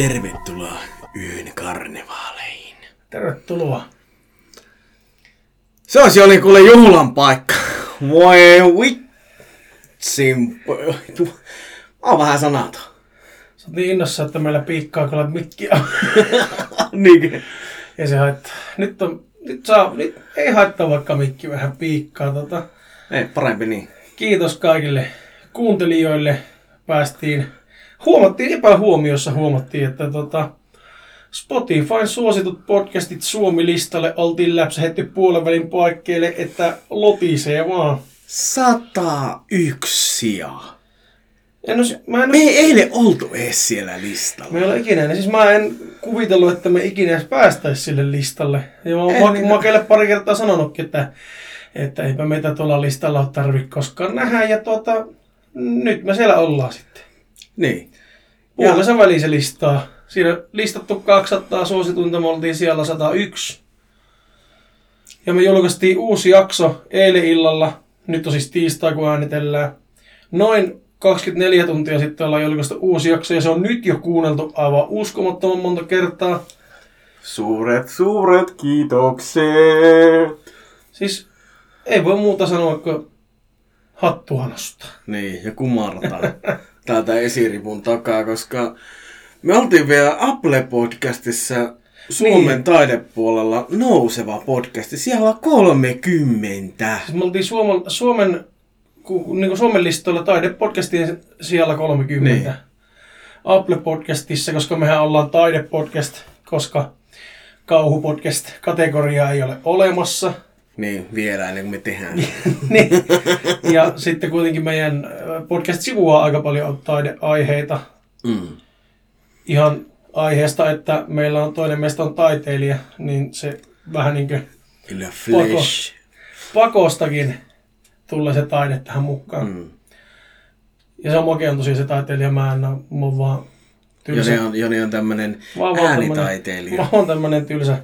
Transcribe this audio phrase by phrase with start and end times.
[0.00, 0.78] Tervetuloa
[1.16, 2.76] yön karnevaaleihin.
[3.10, 3.84] Tervetuloa.
[5.86, 7.54] Se olisi oli kuule juhlan paikka.
[8.08, 8.38] Voi
[8.80, 10.60] vitsin.
[10.68, 12.82] Mä oon vähän sanaton.
[13.56, 15.80] Sä oot niin innossa, että meillä piikkaa kyllä mikkiä.
[16.92, 17.42] Niinkin.
[17.98, 18.52] Ei se haittaa.
[18.76, 22.32] Nyt, on, nyt, saa, nyt ei haittaa vaikka mikki vähän piikkaa.
[22.32, 22.62] Tota,
[23.10, 23.88] Ei, parempi niin.
[24.16, 25.06] kiitos kaikille
[25.52, 26.38] kuuntelijoille.
[26.86, 27.46] Päästiin,
[28.06, 30.50] huomattiin epähuomiossa, huomattiin, että tota,
[31.32, 37.98] Spotifyn suositut podcastit Suomi-listalle oltiin läpsähetty puolen välin paikkeille, että lotisee vaan.
[38.26, 40.80] 101 sijaa.
[41.64, 44.52] En os, mä en Me ei eilen oltu edes siellä listalla.
[44.52, 48.10] Me ei ole ikinä, niin siis mä en kuvitellut, että me ikinä edes päästäis sille
[48.10, 48.64] listalle.
[48.84, 49.48] Ja mä oon niin.
[49.48, 51.12] Makeille pari kertaa sanonutkin, että,
[51.74, 54.44] että eipä meitä tuolla listalla ole tarvi koskaan nähdä.
[54.44, 55.06] Ja tuota,
[55.54, 57.02] nyt me siellä ollaan sitten.
[57.56, 57.89] Niin.
[58.68, 59.86] Puolessa väliin se listaa.
[60.08, 63.60] Siinä listattu 200 suosituinta, me oltiin siellä 101.
[65.26, 67.82] Ja me julkaistiin uusi jakso eilen illalla.
[68.06, 69.76] Nyt on siis tiistai, kun äänitellään.
[70.30, 74.86] Noin 24 tuntia sitten ollaan julkaistu uusi jakso ja se on nyt jo kuunneltu aivan
[74.88, 76.44] uskomattoman monta kertaa.
[77.22, 79.42] Suuret, suuret kiitokset.
[80.92, 81.28] Siis
[81.86, 83.06] ei voi muuta sanoa kuin
[83.94, 84.90] hattua nostaa.
[85.06, 86.20] Niin, ja kumartaa
[86.90, 88.74] täältä esiripun takaa, koska
[89.42, 91.74] me oltiin vielä Apple-podcastissa
[92.10, 92.64] Suomen Niin.
[92.64, 94.96] taidepuolella nouseva podcasti.
[94.96, 96.98] Siellä on 30.
[97.06, 102.30] Siis me oltiin Suomen, Suomen, niin kuin Suomen listoilla taidepodcastien siellä 30.
[102.30, 102.52] Niin.
[103.44, 106.14] Apple-podcastissa, koska mehän ollaan taidepodcast,
[106.44, 106.92] koska
[107.66, 110.32] kauhupodcast-kategoriaa ei ole olemassa.
[110.80, 112.16] Niin, vielä ennen kuin me tehdään.
[112.68, 112.90] niin.
[113.72, 117.80] Ja sitten kuitenkin meidän ö, podcast sivuaa aika paljon taideaiheita.
[118.26, 118.48] Mm.
[119.46, 123.60] Ihan aiheesta, että meillä on toinen meistä on taiteilija, niin se
[123.92, 124.48] vähän niin kuin
[124.88, 125.92] Kyllä flash.
[126.54, 127.34] pakostakin
[128.06, 129.46] tulee se taide tähän mukaan.
[129.46, 129.70] Mm.
[131.04, 133.42] Ja se on makea tosiaan se taiteilija, mä en ole, vaan
[134.04, 134.34] tylsä.
[134.34, 134.90] Joni on, Joni on
[135.58, 136.82] vaan äänitaiteilija.
[136.82, 137.78] Mä oon tämmönen tylsä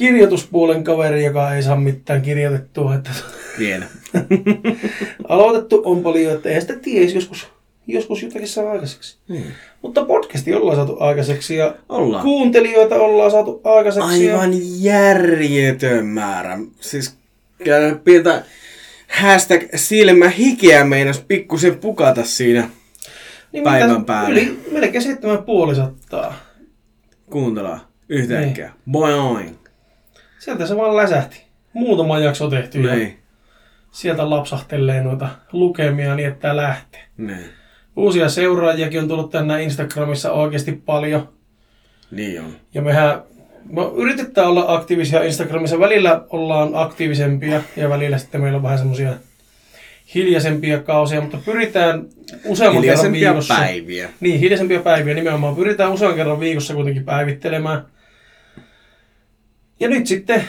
[0.00, 2.94] kirjoituspuolen kaveri, joka ei saa mitään kirjoitettua.
[2.94, 3.10] Että
[3.58, 3.86] Vielä.
[5.28, 7.48] aloitettu on paljon, että ei sitä tiedä, joskus,
[7.86, 9.18] joskus jotakin saa aikaiseksi.
[9.28, 9.46] Niin.
[9.82, 12.22] Mutta podcasti ollaan saatu aikaiseksi ja Ollaan.
[12.22, 14.24] kuuntelijoita ollaan saatu aikaiseksi.
[14.24, 14.52] ja- Aivan
[14.82, 16.58] järjetön määrä.
[16.80, 17.16] Siis
[18.04, 18.42] pientä
[19.08, 22.70] hashtag silmähikeä meinas pikkusen pukata siinä.
[23.52, 24.40] niin päivän päälle.
[24.40, 26.34] Yli, melkein seitsemän puoli sattaa.
[27.30, 28.66] Kuuntelaa yhtäkkiä.
[28.66, 28.92] Niin.
[28.92, 29.50] Boing.
[30.40, 31.44] Sieltä se vaan läsähti.
[31.72, 33.18] Muutama jakso tehty ja Niin.
[33.90, 37.00] sieltä lapsahtelee noita lukemia niin, että lähtee.
[37.16, 37.44] Niin.
[37.96, 41.28] Uusia seuraajiakin on tullut tänne Instagramissa oikeasti paljon.
[42.10, 42.52] Niin on.
[42.74, 43.22] Ja mehän
[43.64, 45.78] me yritetään olla aktiivisia Instagramissa.
[45.80, 49.12] Välillä ollaan aktiivisempia ja välillä sitten meillä on vähän semmoisia
[50.14, 52.04] hiljaisempia kausia, mutta pyritään
[52.44, 53.54] useamman kerran Hiljaisempia viikossa.
[53.54, 54.08] päiviä.
[54.20, 55.56] Niin, hiljaisempia päiviä nimenomaan.
[55.56, 57.82] Pyritään usean kerran viikossa kuitenkin päivittelemään.
[59.80, 60.44] Ja nyt sitten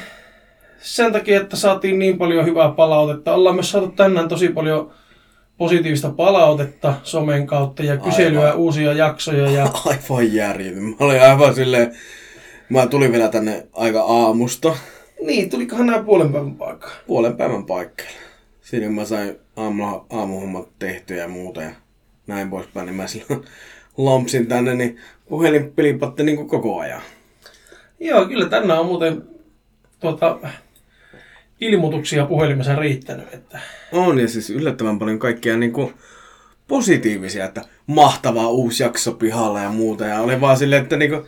[0.79, 3.33] sen takia, että saatiin niin paljon hyvää palautetta.
[3.33, 4.93] Ollaan myös saatu tänään tosi paljon
[5.57, 8.57] positiivista palautetta somen kautta ja kyselyä Aivan.
[8.57, 9.49] uusia jaksoja.
[9.51, 10.83] Ja Aivan järjetön.
[10.83, 11.91] Mä olin aivan silleen...
[12.69, 14.75] Mä tulin vielä tänne aika aamusta.
[15.21, 16.93] niin, tulikohan nämä puolen päivän paikkaan?
[17.07, 18.17] Puolen päivän paikkeilla.
[18.61, 21.69] Siinä mä sain aamulla, aamuhommat tehtyä ja muuta ja
[22.27, 22.85] näin poispäin.
[22.85, 23.43] Niin mä silloin
[23.97, 24.97] lompsin tänne, niin
[25.29, 27.01] puhelin pilipatti niin koko ajan.
[27.99, 29.23] Joo, kyllä tänään on muuten
[30.01, 30.39] tuota,
[31.61, 33.33] ilmoituksia puhelimessa riittänyt.
[33.33, 33.59] Että
[33.91, 35.93] On ja siis yllättävän paljon kaikkia niin kuin
[36.67, 40.05] positiivisia, että mahtavaa uusi jakso pihalla ja muuta.
[40.05, 41.23] Ja oli vaan silleen, että niin kuin,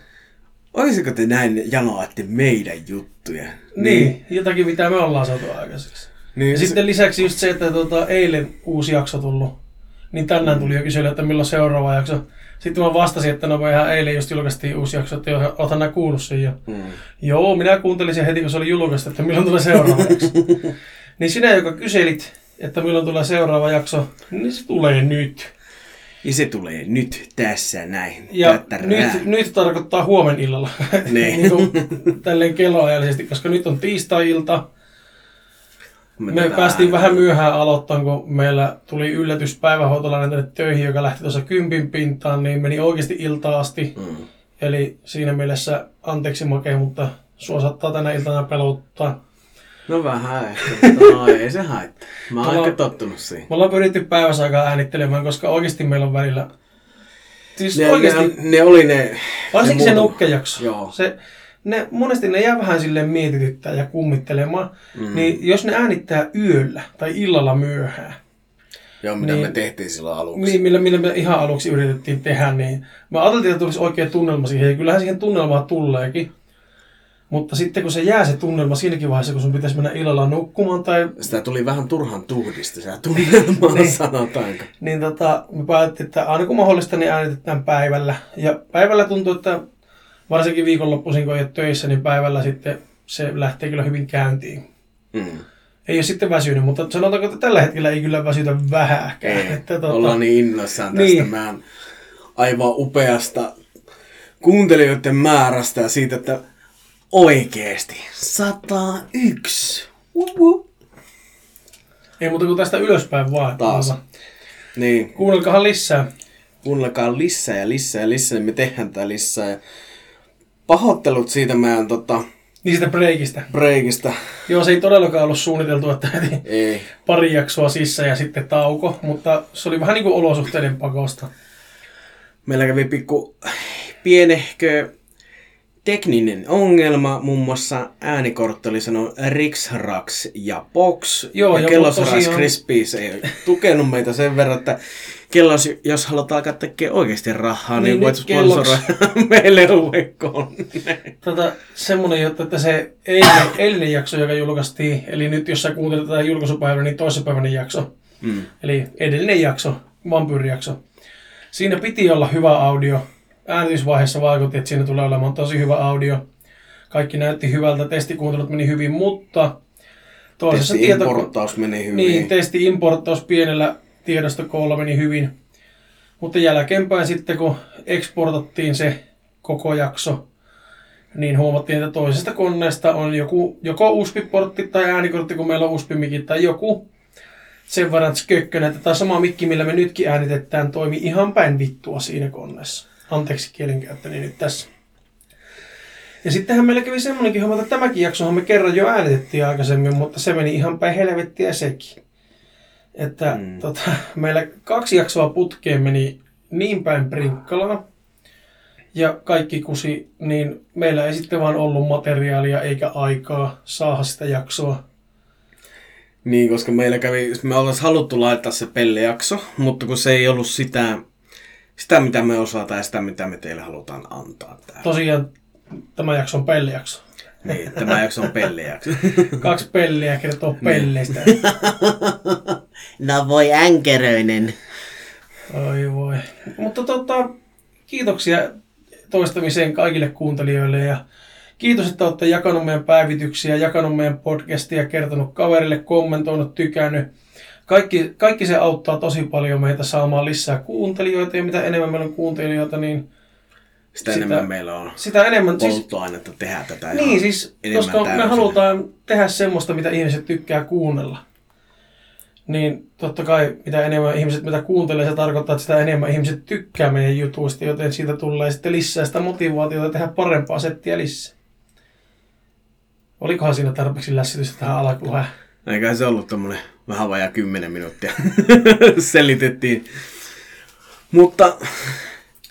[0.74, 3.44] olisiko te näin janoatte meidän juttuja?
[3.44, 3.54] niin.
[3.76, 6.10] niin, jotakin mitä me ollaan saatu aikaiseksi.
[6.36, 9.60] niin Ja se- sitten lisäksi just se, että tuota, eilen uusi jakso tullut,
[10.12, 12.28] niin tänään tuli jo kysely, että milloin seuraava jakso.
[12.64, 16.22] Sitten mä vastasin, että no ihan eilen just julkaistiin uusi jakso, että oothan nää kuullut
[16.22, 16.52] sen jo.
[16.68, 16.84] Mm.
[17.22, 20.28] Joo, minä kuuntelin sen heti, kun se oli julkaistu, että milloin tulee seuraava jakso.
[21.20, 25.54] niin sinä, joka kyselit, että milloin tulee seuraava jakso, niin se tulee nyt.
[26.24, 28.30] Ja se tulee nyt tässä näin.
[28.32, 30.70] Ja nyt, nyt tarkoittaa huomen illalla.
[31.12, 31.14] Niin.
[31.42, 31.72] niin kuin
[32.22, 34.68] tälleen kelloajallisesti, koska nyt on tiistai-ilta.
[36.20, 41.20] Me tätä- päästiin vähän myöhään aloittamaan, kun meillä tuli yllätys päivähoitolainen tänne töihin, joka lähti
[41.22, 43.94] tuossa kympin pintaan, niin meni oikeasti iltaan asti.
[43.98, 44.16] Mm.
[44.62, 49.24] Eli siinä mielessä anteeksi Make, mutta sua saattaa tänä iltana pelottaa.
[49.88, 52.08] No vähän ehkä, mutta no ei se haittaa.
[52.32, 53.48] Mä oon ehkä tottunut siihen.
[53.50, 56.48] Me ollaan pyritty päiväsaikaa äänittelemään, koska oikeasti meillä on välillä
[57.56, 59.20] Siis Ne, oikeasti, ne, ne, oli ne...
[59.54, 60.64] varsinkin se muutama- nukkejakso.
[60.64, 60.92] Joo.
[60.94, 61.18] Se,
[61.64, 64.70] ne, monesti ne jää vähän silleen mietityttää ja kummittelemaan.
[65.00, 65.16] Mm.
[65.16, 68.14] Niin jos ne äänittää yöllä tai illalla myöhään,
[69.04, 69.46] Joo, mitä Niin.
[69.46, 70.42] me tehtiin silloin aluksi.
[70.42, 74.48] niin, millä, millä me ihan aluksi yritettiin tehdä, niin me ajateltiin, että tulisi oikea tunnelma
[74.48, 76.32] siihen, ja kyllähän siihen tunnelmaa tuleekin.
[77.30, 80.84] Mutta sitten kun se jää se tunnelma siinäkin vaiheessa, kun sun pitäisi mennä illalla nukkumaan,
[80.84, 83.92] tai, Sitä tuli vähän turhan tuhdista, se tunnelma, Niin.
[83.92, 84.64] sanotaanko.
[84.80, 88.16] niin tota, me päätettiin, että aina kun mahdollista, niin äänitetään päivällä.
[88.38, 89.60] Ja päivällä tuntuu, että
[90.34, 94.70] varsinkin viikonloppuisin, kun ei ole töissä, niin päivällä sitten se lähtee kyllä hyvin käyntiin.
[95.14, 95.26] Mm.
[95.88, 99.38] Ei ole sitten väsynyt, mutta sanotaanko, että tällä hetkellä ei kyllä väsytä vähäkään.
[99.38, 101.28] Ei, Että, tota, ollaan niin innoissaan tästä Niin.
[101.28, 101.64] meidän
[102.36, 103.54] aivan upeasta
[104.42, 106.40] kuuntelijoiden määrästä ja siitä, että
[107.12, 109.88] oikeesti 101.
[110.14, 110.70] Uhu.
[112.22, 113.58] Ei muuta kuin tästä ylöspäin vaan.
[113.58, 113.88] Taas.
[113.88, 114.02] Tuota,
[114.76, 116.12] Niin, Kuunnelkahan lisää.
[116.64, 119.50] kuunnelkaa lisää ja lisää ja lisää, niin me tehdään tää lisää.
[119.50, 119.58] Ja
[120.68, 122.22] pahoittelut siitä meidän tota,
[122.72, 123.42] sitä breikistä.
[123.52, 124.14] breikistä.
[124.50, 126.82] Joo, se ei todellakaan ollut suunniteltu, että heti Ei.
[127.06, 131.28] pari jaksoa sisään ja sitten tauko, mutta se oli vähän niin kuin olosuhteiden pakosta.
[132.46, 133.36] Meillä kävi pikku
[134.04, 134.90] pienehkö
[135.84, 141.26] tekninen ongelma, muun muassa äänikortti oli sanonut Rixrax ja Box.
[141.34, 144.80] Joo, ja ja Kellos tosiaan- Rice Krispies ei tukenut meitä sen verran, että
[145.34, 148.82] kellos, jos halutaan alkaa tekemään oikeasti rahaa, niin, Niin niin voit sponsoroida
[149.30, 150.48] meille uekkoon.
[151.22, 156.08] Tota, semmonen juttu, että se eilinen, eilinen jakso, joka julkaistiin, eli nyt jos sä kuuntelet
[156.08, 158.42] tätä julkaisupäivänä, niin toissapäiväinen jakso, Mm.
[158.64, 159.76] eli edellinen jakso,
[160.10, 160.80] vampyyrijakso.
[161.52, 163.08] Siinä piti olla hyvä audio.
[163.48, 166.26] Äänitysvaiheessa vaikutti, että siinä tulee olemaan tosi hyvä audio.
[166.90, 169.56] Kaikki näytti hyvältä, testikuuntelut meni hyvin, mutta
[170.38, 171.32] toisessa Testi tieto...
[171.58, 171.96] meni hyvin.
[171.96, 175.40] Niin, testi-importtaus pienellä tiedostokoolla meni hyvin.
[176.20, 177.56] Mutta jälkeenpäin sitten, kun
[177.86, 179.04] eksportattiin se
[179.42, 180.28] koko jakso,
[181.16, 186.20] niin huomattiin, että toisesta koneesta on joku, joko USB-portti tai äänikortti, kun meillä on USB-mikki
[186.20, 186.90] tai joku
[187.68, 192.00] sen verran skökkönä, että tämä sama mikki, millä me nytkin äänitetään, toimi ihan päin vittua
[192.00, 192.88] siinä koneessa.
[193.12, 194.68] Anteeksi kielenkäyttöni nyt tässä.
[196.26, 200.20] Ja sittenhän meillä kävi semmoinenkin homma, että tämäkin jaksohan me kerran jo äänitettiin aikaisemmin, mutta
[200.20, 202.04] se meni ihan päin helvettiä sekin.
[202.96, 203.60] Että mm.
[203.60, 203.82] Tota,
[204.16, 207.88] meillä kaksi jaksoa putkeen meni niin päin prinkkalaa
[208.96, 214.84] ja kaikki kusi, niin meillä ei sitten vaan ollut materiaalia eikä aikaa saada sitä jaksoa.
[216.24, 220.48] Niin, koska meillä kävi, me oltaisiin haluttu laittaa se pellejakso, mutta kun se ei ollut
[220.48, 220.98] sitä,
[221.76, 224.84] sitä mitä me osataan ja sitä mitä me teille halutaan antaa täällä.
[224.84, 225.30] Tosiaan
[225.96, 227.04] tämä jakso on pellijakso.
[227.44, 228.90] Niin, tämä jakso on pellejakso.
[229.40, 231.20] Kaksi pelliä kertoo pelleistä.
[233.00, 234.54] no voi änkäröinen.
[235.54, 236.16] Oi voi.
[236.58, 237.30] Mutta tota,
[237.88, 238.50] kiitoksia
[239.10, 241.06] toistamiseen kaikille kuuntelijoille ja
[241.58, 247.08] kiitos, että olette jakanut meidän päivityksiä, jakanut meidän podcastia, kertonut kaverille, kommentoinut, tykännyt.
[247.66, 252.14] Kaikki, kaikki se auttaa tosi paljon meitä saamaan lisää kuuntelijoita ja mitä enemmän meillä on
[252.14, 253.10] kuuntelijoita, niin
[253.94, 255.60] Sitä, Sitä- enemmän meillä on sitä enemmän...
[255.60, 256.94] Siis, polttoainetta tehdä tätä.
[256.94, 258.28] niin, siis, koska me täysillä.
[258.28, 261.18] halutaan tehdä semmoista, mitä ihmiset tykkää kuunnella.
[262.48, 266.92] Niin totta kai, mitä enemmän ihmiset mitä kuuntelee, se tarkoittaa, että sitä enemmän ihmiset tykkää
[266.92, 271.36] meidän jutuista, joten siitä tulee sitten lisää sitä motivaatiota tehdä parempaa settiä lisää.
[273.22, 275.24] Olikohan siinä tarpeeksi lässitystä tähän alkuun?
[275.68, 278.12] Eikä se ollut tommonen vähän vajaa 10 minuuttia.
[279.00, 279.86] Selitettiin.
[281.12, 281.58] Mutta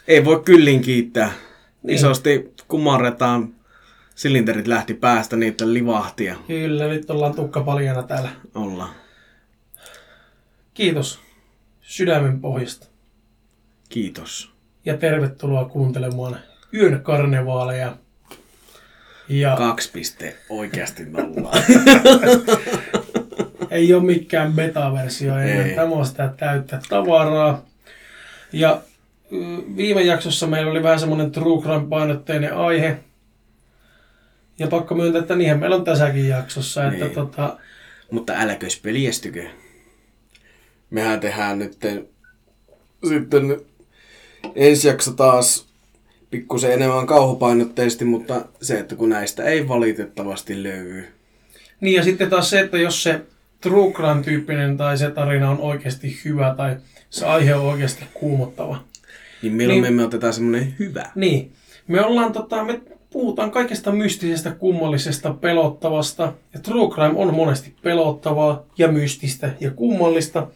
[0.08, 1.32] ei voi kyllin kiittää.
[1.82, 1.94] Niin.
[1.96, 3.54] Isosti kumarretaan.
[4.14, 8.28] Silinterit lähti päästä, niitä livahti ja Kyllä, nyt ollaan tukka paljana täällä.
[8.54, 8.90] ollaan.
[10.74, 11.20] Kiitos
[11.80, 12.86] sydämen pohjasta
[13.88, 14.50] Kiitos.
[14.84, 16.38] ja tervetuloa kuuntelemaan
[16.74, 17.96] Yön karnevaaleja.
[19.28, 21.52] Ja Kaksi piste oikeasti nollaa.
[23.70, 25.66] ei ole mikään beta-versio enää.
[25.66, 25.74] Ei.
[25.74, 27.64] Tämä on sitä täyttä tavaraa.
[28.52, 28.80] Ja
[29.76, 32.96] viime jaksossa meillä oli vähän semmoinen true crime painotteinen aihe.
[34.58, 36.86] Ja pakko myöntää, että niinhän meillä on tässäkin jaksossa.
[36.86, 37.14] Että Niin.
[37.14, 37.58] tota,
[38.10, 39.44] Mutta älkös peljestykö.
[40.90, 41.78] Mehän tehdään nyt
[43.08, 43.60] sitten
[44.54, 45.66] ensi jakso taas
[46.30, 51.08] pikkusen enemmän kauhupainotteisesti, mutta se, että kun näistä ei valitettavasti löydy.
[51.80, 53.20] niin ja sitten taas se, että jos se
[53.60, 56.76] true crime tyyppinen tai se tarina on oikeasti hyvä tai
[57.10, 58.84] se aihe on oikeasti kuumottava.
[59.42, 59.94] Niin milloin Niin.
[59.94, 61.10] me otetaan semmonen hyvä.
[61.14, 61.52] Niin,
[61.88, 62.80] me ollaan tota, me
[63.10, 66.32] puhutaan kaikesta mystisestä, kummallisesta, pelottavasta.
[66.54, 70.46] Ja true crime on monesti pelottavaa ja mystistä ja kummallista.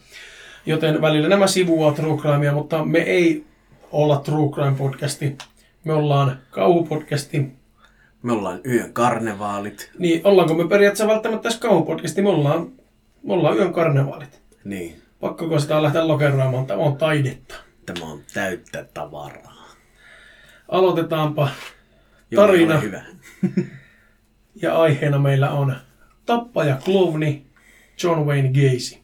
[0.66, 3.44] Joten välillä nämä sivuaa true crimea, mutta me ei
[3.92, 5.36] olla True Crime podcasti.
[5.84, 7.46] Me ollaan kauhupodcasti.
[8.22, 9.90] Me ollaan yön karnevaalit.
[9.98, 12.22] Niin, ollaanko me periaatteessa välttämättä tässä kauhupodcasti?
[12.22, 12.66] Me ollaan,
[13.22, 14.40] me ollaan yön karnevaalit.
[14.64, 16.66] Niin, Pakkoko sitä lähteä lokeroimaan?
[16.66, 17.54] Tämä on taidetta.
[17.86, 19.74] Tämä on täyttä tavaraa.
[20.68, 21.48] Aloitetaanpa.
[22.30, 22.74] Joo, Tarina.
[22.74, 23.02] ole hyvä.
[24.62, 25.76] Ja aiheena meillä on
[26.26, 27.46] tappaja klovni
[28.02, 28.96] John Wayne Gacy.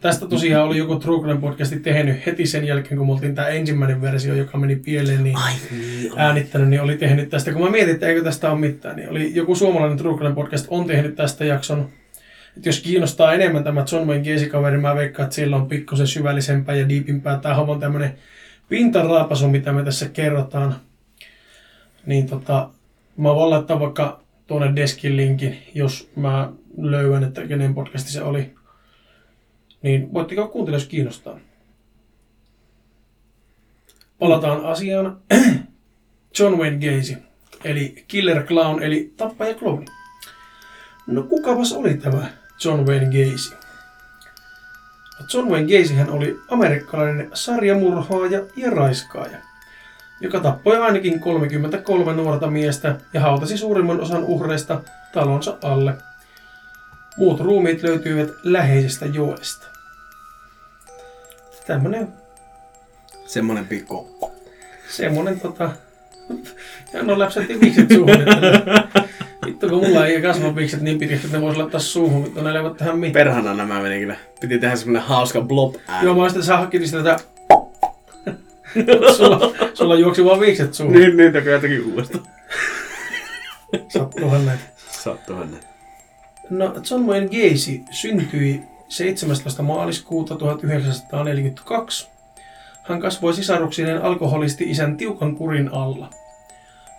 [0.00, 3.48] Tästä tosiaan oli joku True Crime podcasti tehnyt heti sen jälkeen, kun me oltiin tämä
[3.48, 7.52] ensimmäinen versio, joka meni pieleen, niin Ai niin, äänittänyt, niin oli tehnyt tästä.
[7.52, 10.66] Kun mä mietin, että eikö tästä ole mitään, niin oli joku suomalainen True Crime podcast
[10.68, 11.88] on tehnyt tästä jakson.
[12.58, 16.74] Että jos kiinnostaa enemmän tämä John Wayne Gacy-kaveri, mä veikkaan, että sillä on pikkusen syvällisempää
[16.74, 17.38] ja diipimpää.
[17.38, 18.18] Tämä homma on tämmöinen
[18.68, 20.76] pintaraapasu, mitä me tässä kerrotaan.
[22.06, 22.70] Niin tota,
[23.16, 28.54] mä voin laittaa vaikka tuonne deskin linkin, jos mä löydän, että kenen podcasti se oli.
[29.82, 31.40] Niin voitte käydä kuuntelemaan, jos kiinnostaa.
[34.18, 35.16] Palataan asiaan.
[36.38, 37.16] John Wayne Gacy,
[37.64, 39.86] eli Killer Clown, eli tappaja klooni.
[41.06, 43.56] No kukapas oli tämä John Wayne Gacy?
[45.34, 49.38] John Wayne Gacy hän oli amerikkalainen sarjamurhaaja ja raiskaaja,
[50.20, 54.80] joka tappoi ainakin 33 nuorta miestä ja hautasi suurimman osan uhreista
[55.12, 55.94] talonsa alle.
[57.16, 59.66] Muut ruumiit löytyivät läheisestä joesta.
[61.66, 62.08] Tämmönen
[63.28, 64.30] Semmonen pikku.
[64.88, 65.70] semmonen tota...
[66.92, 68.20] Ja no läpsätti vikset suuhun.
[68.20, 69.04] Että...
[69.62, 72.58] Vittu kun mulla ei kasva vikset niin pitkät, että ne vois laittaa suuhun, vittu ne
[72.58, 73.12] eivät tähän mitään.
[73.12, 74.16] Perhana nämä meni kyllä.
[74.40, 76.06] Piti tehdä semmonen hauska blob ääni.
[76.06, 77.24] Joo, mä sitten saa hakkitin sitä tätä...
[79.16, 80.94] sulla, sulla juoksi vaan vikset suuhun.
[80.94, 82.24] Niin, niin, tekee jotakin uudestaan.
[83.88, 84.58] Sattuuhan näin.
[84.90, 85.58] Sattuhan ne.
[86.50, 89.62] No, John Wayne Gacy syntyi 17.
[89.62, 92.08] maaliskuuta 1942.
[92.82, 96.10] Hän kasvoi sisaruksineen alkoholisti-isän tiukan kurin alla.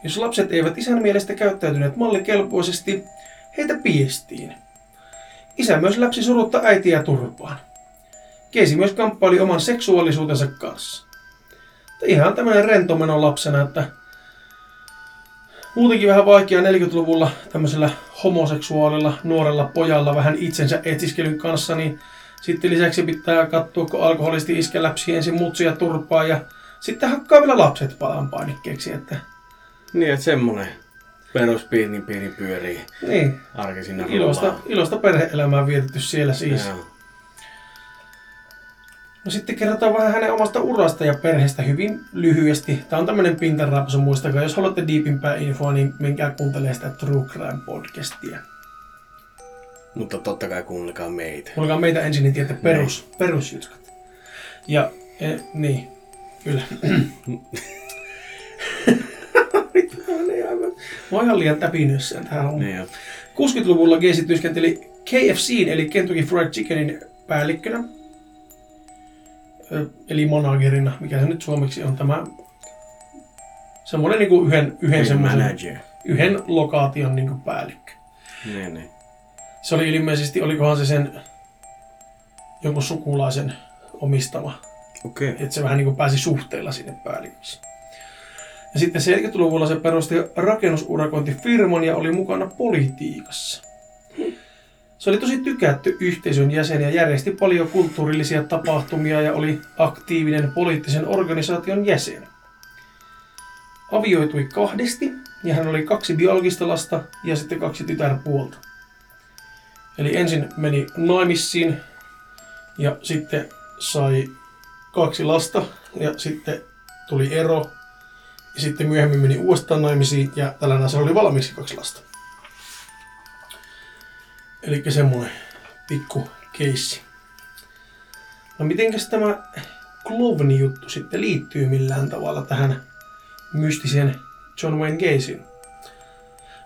[0.04, 3.04] Jos lapset eivät isän mielestä käyttäytyneet mallikelpoisesti,
[3.58, 4.56] heitä piestiin.
[5.58, 7.60] Isä myös läpsi surutta äitiä turpaan.
[8.52, 11.06] Keisi myös kamppaili oman seksuaalisuutensa kanssa.
[11.92, 13.84] Mutta ihan tämmöinen rentomeno lapsena, että
[15.76, 17.90] muutenkin vähän vaikea 40-luvulla tämmöisellä
[18.24, 22.00] homoseksuaalilla nuorella pojalla vähän itsensä etsiskelyn kanssa, niin
[22.42, 26.42] sitten lisäksi pitää katsoa, kun alkoholisti iske läpsi ensin mutsia turpaa ja
[26.80, 29.16] sitten hakkaa vielä lapset palan painikkeeksi, että
[29.94, 30.68] Niin, että semmonen
[31.34, 36.66] perus pieni pieni pyörii niin, arki sinne ilosta, ilosta perhe-elämää vietetty siellä siis.
[36.66, 36.86] Joo.
[39.26, 42.86] No sitten kerrotaan vähän hänen omasta urasta ja perheestä hyvin lyhyesti.
[42.90, 44.44] Tämä on tämmöinen pintarapsu, muistakaa.
[44.44, 48.38] Jos haluatte diipimpää infoa, niin menkää kuuntelemaan sitä True Crime podcastia.
[49.96, 51.52] Mutta totta kai kuunnelkaa meitä.
[51.56, 53.80] Kuulkaa meitä ensin, niin tiedätte perus, perusjutskat.
[54.68, 55.88] Ja, e, niin,
[56.44, 56.62] kyllä.
[61.12, 62.66] Mä oon ihan liian täpinössä tähän hommaan.
[62.66, 62.86] Niin jo.
[63.36, 67.84] 60-luvulla Gacy työskenteli KFCin eli Kentucky Fried Chickenin päällikkönä.
[70.10, 72.24] Eli managerina, mikä se nyt suomeksi on tämä.
[73.86, 75.78] Semmoinen niinku yhden, yhden, semmoisen, Manager.
[76.06, 77.92] yhden lokaation niinku päällikkö.
[78.46, 78.90] Niin, niin.
[79.62, 81.22] Se oli ilmeisesti, olikohan se sen
[82.62, 83.54] jonkun sukulaisen
[83.94, 84.62] omistama.
[85.06, 85.30] Okei.
[85.30, 85.44] Okay.
[85.44, 87.60] Että se vähän niin kuin pääsi suhteella sinne päälliköksi.
[88.74, 93.64] Ja sitten 70-luvulla se perusti rakennusurakointifirman ja oli mukana politiikassa.
[94.98, 101.08] Se oli tosi tykätty yhteisön jäsen ja järjesti paljon kulttuurillisia tapahtumia ja oli aktiivinen poliittisen
[101.08, 102.28] organisaation jäsen.
[103.92, 105.12] Avioitui kahdesti
[105.44, 108.58] ja hän oli kaksi biologista lasta ja sitten kaksi tytärpuolta.
[109.98, 111.78] Eli ensin meni naimisiin
[112.78, 113.50] ja sitten
[113.80, 114.30] sai
[114.94, 115.64] kaksi lasta
[115.96, 116.62] ja sitten
[117.10, 117.66] tuli ero.
[118.60, 122.02] Ja sitten myöhemmin meni uudestaan naimisiin ja tällä naisella oli valmiiksi kaksi lasta.
[124.64, 125.32] Eli semmoinen
[125.88, 127.02] pikku keissi.
[128.58, 129.44] No mitenkäs tämä
[130.08, 132.84] Klovni-juttu sitten liittyy millään tavalla tähän
[133.54, 134.16] mystiseen
[134.64, 135.42] John Wayne Gacyin?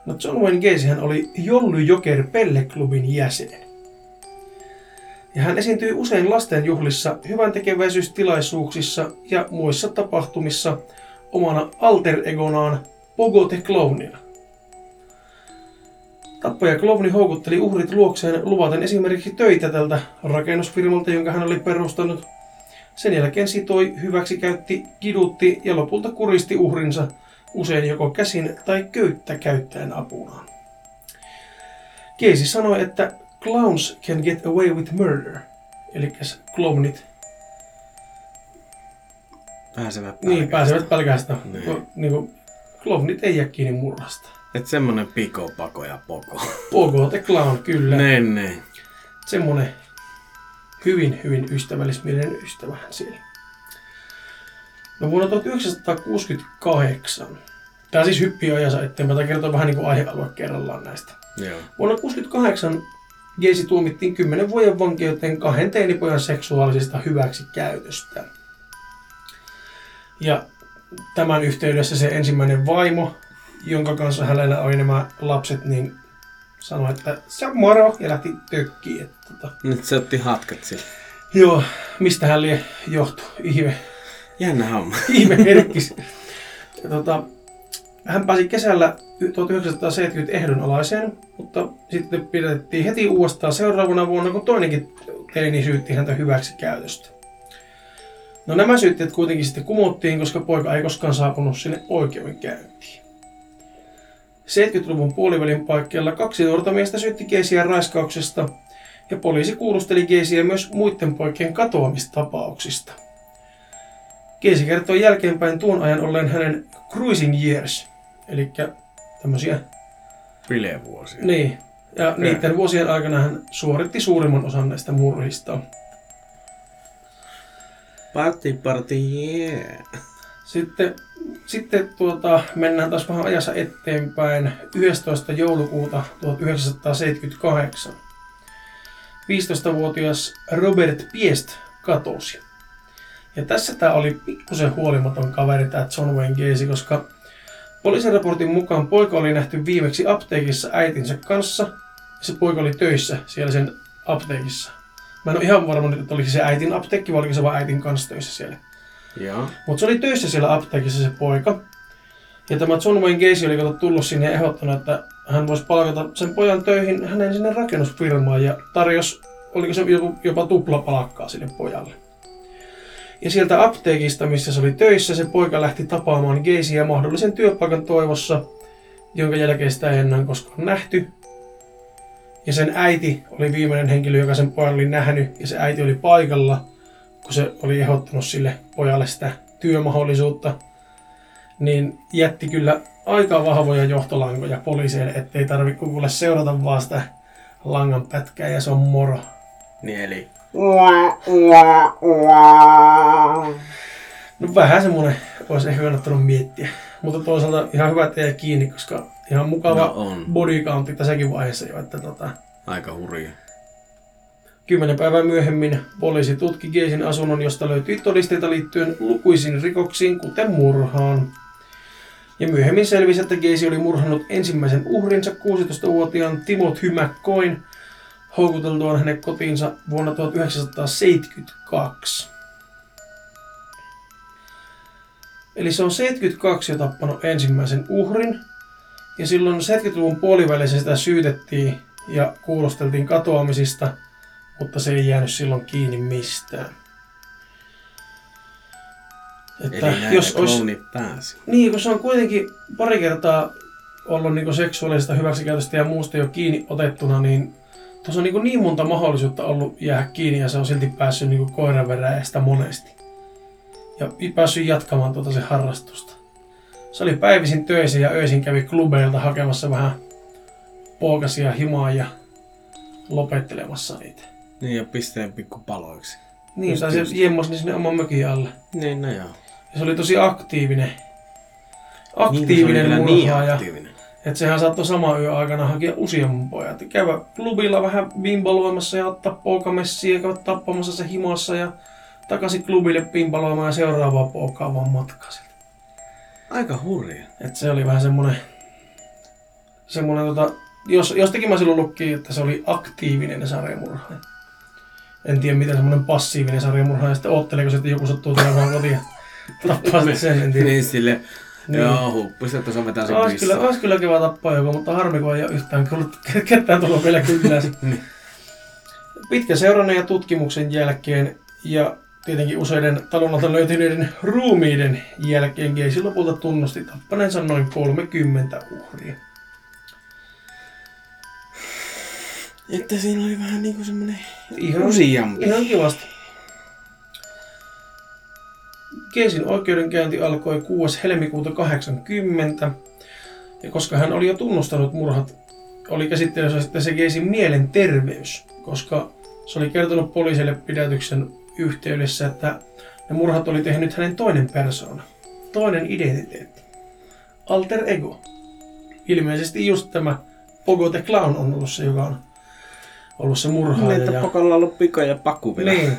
[0.05, 3.49] No John Wayne Gacy hän oli Jolly Joker Pelleklubin jäsen.
[5.35, 10.77] Ja hän esiintyi usein lastenjuhlissa, hyvän tekeväisyystilaisuuksissa ja muissa tapahtumissa
[11.33, 12.79] omana alter egonaan
[13.17, 14.17] Pogo the Clownina.
[16.41, 22.27] Tappaja Klovni houkutteli uhrit luokseen luvaten esimerkiksi töitä tältä rakennusfirmalta, jonka hän oli perustanut.
[22.95, 27.07] Sen jälkeen sitoi, hyväksikäytti, kidutti ja lopulta kuristi uhrinsa
[27.53, 30.45] usein joko käsin tai köyttä käyttäen apunaan.
[32.17, 33.11] Keisi sanoi, että
[33.41, 35.37] clowns can get away with murder,
[35.93, 36.11] eli
[36.55, 37.05] klownit
[39.75, 40.51] Pääsevät Niin, pälkästä.
[40.51, 41.37] pääsevät pälkästä.
[41.45, 41.65] Niin.
[41.65, 42.31] No, niin kuin,
[42.83, 44.29] klovnit ei jää kiinni murhasta.
[44.55, 46.41] Et semmonen piko, pako ja poko.
[46.71, 47.95] Pogo the Clown, kyllä.
[47.95, 48.63] ne, ne.
[49.25, 49.73] Semmonen
[50.85, 53.17] hyvin, hyvin ystävällismielinen ystävähän siellä.
[54.99, 57.27] No vuonna 1968,
[57.91, 61.13] tämä siis hyppii ajansa eteenpäin, tämä kertoo vähän niin kuin aihealue kerrallaan näistä.
[61.37, 61.59] Joo.
[61.79, 62.81] Vuonna 1968
[63.41, 68.23] Gacy tuomittiin 10 vuoden vankeuteen kahden teinipojan seksuaalisesta hyväksikäytöstä.
[70.19, 70.43] Ja
[71.15, 73.17] tämän yhteydessä se ensimmäinen vaimo,
[73.65, 75.95] jonka kanssa hänellä oli nämä lapset, niin
[76.59, 79.01] sanoi, että se on moro ja lähti tökkiin.
[79.03, 80.83] Että, tota, Nyt se otti hatkat sille.
[81.33, 81.63] joo,
[81.99, 83.23] mistä hän lie johtu?
[83.43, 83.77] Ihme,
[84.39, 84.95] Jännä homma.
[85.09, 85.95] ihme herkkis.
[86.83, 87.23] Ja, tota,
[88.05, 88.95] hän pääsi kesällä
[89.33, 94.95] 1970 ehdonalaiseen, mutta sitten pidettiin heti uudestaan seuraavana vuonna, kun toinenkin
[95.33, 97.09] teini syytti häntä hyväksi käytöstä.
[98.47, 103.03] No nämä syytteet kuitenkin sitten kumottiin, koska poika ei koskaan saapunut sinne oikeudenkäyntiin.
[104.47, 108.49] 70-luvun puolivälin paikkeilla kaksi nuorta miestä syytti Keisiä raiskauksesta
[109.11, 112.93] ja poliisi kuulusteli Keisiä myös muiden poikien katoamistapauksista.
[114.39, 117.87] Keisi kertoi jälkeenpäin tuon ajan olleen hänen cruising years,
[118.27, 118.51] eli
[119.21, 119.59] tämmöisiä,
[120.49, 121.25] Bilevuosia.
[121.25, 121.57] niin,
[121.95, 125.59] ja niiden vuosien aikana hän suoritti suurimman osan näistä murhista.
[128.13, 129.83] Party, party, yeah.
[130.45, 130.95] Sitten,
[131.45, 134.51] sitten tuota, mennään taas vähän ajassa eteenpäin.
[134.75, 135.33] 11.
[135.33, 137.93] joulukuuta 1978.
[139.23, 141.49] 15-vuotias Robert Piest
[141.81, 142.39] katosi.
[143.35, 147.05] Ja tässä tämä oli pikkusen huolimaton kaveri, tämä John Wayne Gacy, koska
[147.83, 151.63] poliisin raportin mukaan poika oli nähty viimeksi apteekissa äitinsä kanssa.
[151.63, 153.71] Ja se poika oli töissä siellä sen
[154.05, 154.82] apteekissa.
[155.25, 157.57] Mä en ole ihan varma nyt, että oliko se äitin apteekki vai oliko se vain
[157.57, 158.57] äitin kanssa töissä siellä.
[159.17, 159.49] Joo.
[159.67, 161.59] Mutta se oli töissä siellä apteekissa se poika.
[162.49, 166.09] Ja tämä John Wayne Gacy oli kato tullut sinne ja ehdottanut, että hän voisi palkata
[166.13, 169.21] sen pojan töihin hänen sinne rakennusfirmaan ja tarjosi,
[169.53, 171.93] oliko se joku, jopa tuplapalkkaa sille pojalle.
[173.21, 178.43] Ja sieltä apteekista, missä se oli töissä, se poika lähti tapaamaan Gacyä mahdollisen työpaikan toivossa,
[179.13, 181.07] jonka jälkeen sitä ei enää koskaan nähty.
[182.45, 185.95] Ja sen äiti oli viimeinen henkilö, joka sen pojan oli nähnyt, ja se äiti oli
[185.95, 186.65] paikalla,
[187.23, 190.53] kun se oli ehdottanut sille pojalle sitä työmahdollisuutta,
[191.59, 197.01] niin jätti kyllä aika vahvoja johtolankoja poliiseille, ettei tarvitse kuule seurata vaan sitä
[197.63, 199.19] langan pätkää ja se on moro.
[199.81, 200.27] Niin eli.
[204.39, 205.15] No vähän semmonen
[205.49, 206.69] olisi ehkä kannattanut miettiä.
[207.01, 210.25] Mutta toisaalta ihan hyvä, että jäi kiinni, koska ihan mukava No on.
[210.33, 212.29] body countti tässäkin vaiheessa jo, että tota,
[212.67, 213.29] Aika hurja.
[214.67, 221.31] Kymmenen päivää myöhemmin poliisi tutki Geisin asunnon, josta löytyi todisteita liittyen lukuisiin rikoksiin, kuten murhaan.
[222.39, 227.63] Ja myöhemmin selvisi, että Geisi oli murhannut ensimmäisen uhrinsa 16-vuotiaan Timothy McCoyn
[228.37, 232.29] houkuteltuaan hänet kotiinsa vuonna 1972.
[235.55, 238.39] Eli se on 72 jo tappanut ensimmäisen uhrin.
[239.17, 243.93] Ja silloin 70-luvun puolivälissä sitä syytettiin ja kuulosteltiin katoamisista,
[244.59, 246.69] mutta se ei jäänyt silloin kiinni mistään.
[249.65, 251.37] Että Eli jos olisi, pääsi.
[251.45, 253.53] niin, kun se on kuitenkin pari kertaa
[254.05, 257.53] ollut niin seksuaalisesta hyväksikäytöstä ja muusta jo kiinni otettuna, niin
[258.03, 261.51] tuossa on niin, niin monta mahdollisuutta ollut jäädä kiinni ja se on silti päässyt niin
[261.51, 262.91] koiran veräjästä monesti.
[263.99, 266.22] Ja päässyt jatkamaan tuota se harrastusta.
[266.93, 269.95] Se oli päivisin töissä ja öisin kävi klubeilta hakemassa vähän
[270.99, 272.05] pookasia himaa ja
[273.09, 274.21] lopettelemassa niitä.
[274.61, 276.17] Niin ja pisteen pikku paloiksi.
[276.55, 278.49] Niin, Just tai se jemmas niin sinne oman mökin alle.
[278.73, 279.27] Niin, no joo.
[279.73, 280.87] Ja se oli tosi aktiivinen.
[280.87, 280.97] Niin,
[282.15, 283.43] Aktiivinen vielä murhaaja.
[283.43, 283.91] Niin aktiivinen.
[284.25, 286.71] Että sehän saattoi sama yö aikana hakea useamman pojan.
[286.71, 291.71] Että käydä klubilla vähän bimbaloimassa ja ottaa poukamessia ja käydä tappamassa se himassa ja
[292.27, 295.52] takaisin klubille bimbaloimaan ja seuraavaa poikaa vaan matkaa sieltä.
[296.53, 297.23] Aika hurja.
[297.41, 298.35] Et se oli vähän semmonen,
[299.87, 300.53] semmonen tota,
[300.87, 304.19] jos, jostakin mä silloin lukkiin, että se oli aktiivinen sarjamurhaaja.
[305.25, 308.99] En tiedä miten semmonen passiivinen sarjamurhaaja sitten ootteleeko se, että joku sattuu tulemaan kotiin ja
[309.67, 310.67] tappaa sitten sen, en tiedä.
[310.67, 311.21] Niin sille,
[311.67, 311.81] Niin.
[311.81, 315.19] joo, huppisi, että se vetää sen Olisi kyllä, olisi kyllä kiva tappaa joku, mutta harmi
[315.19, 315.87] kun ei ole yhtään
[316.45, 317.71] ketään tullut vielä kylläsi.
[317.81, 318.03] Niin.
[319.29, 326.83] Pitkän seurannan ja tutkimuksen jälkeen ja tietenkin useiden talonnalta löytyneiden ruumiiden jälkeen Geisi lopulta tunnusti
[326.83, 329.13] tappaneensa noin 30 uhria.
[332.69, 334.19] Että siinä oli vähän niinku semmonen
[334.57, 335.45] Ihan, useampi.
[335.45, 336.03] ihan kivasti.
[339.13, 340.99] Keesin oikeudenkäynti alkoi 6.
[341.03, 342.71] helmikuuta 80,
[343.63, 345.35] ja koska hän oli jo tunnustanut murhat,
[345.89, 349.11] oli käsittelyssä sitten se Keesin mielenterveys, koska
[349.45, 352.59] se oli kertonut poliisille pidätyksen yhteydessä, että
[353.09, 355.03] ne murhat oli tehnyt hänen toinen persoona,
[355.53, 356.61] toinen identiteetti,
[357.49, 358.21] alter ego.
[359.07, 360.17] Ilmeisesti just tämä
[360.65, 362.19] Pogo the Clown on ollut se, joka on
[363.19, 363.97] ollut se murhaaja.
[363.97, 365.73] Niin, että Pokolla on ollut pika ja paku vielä.
[365.73, 365.97] Niin.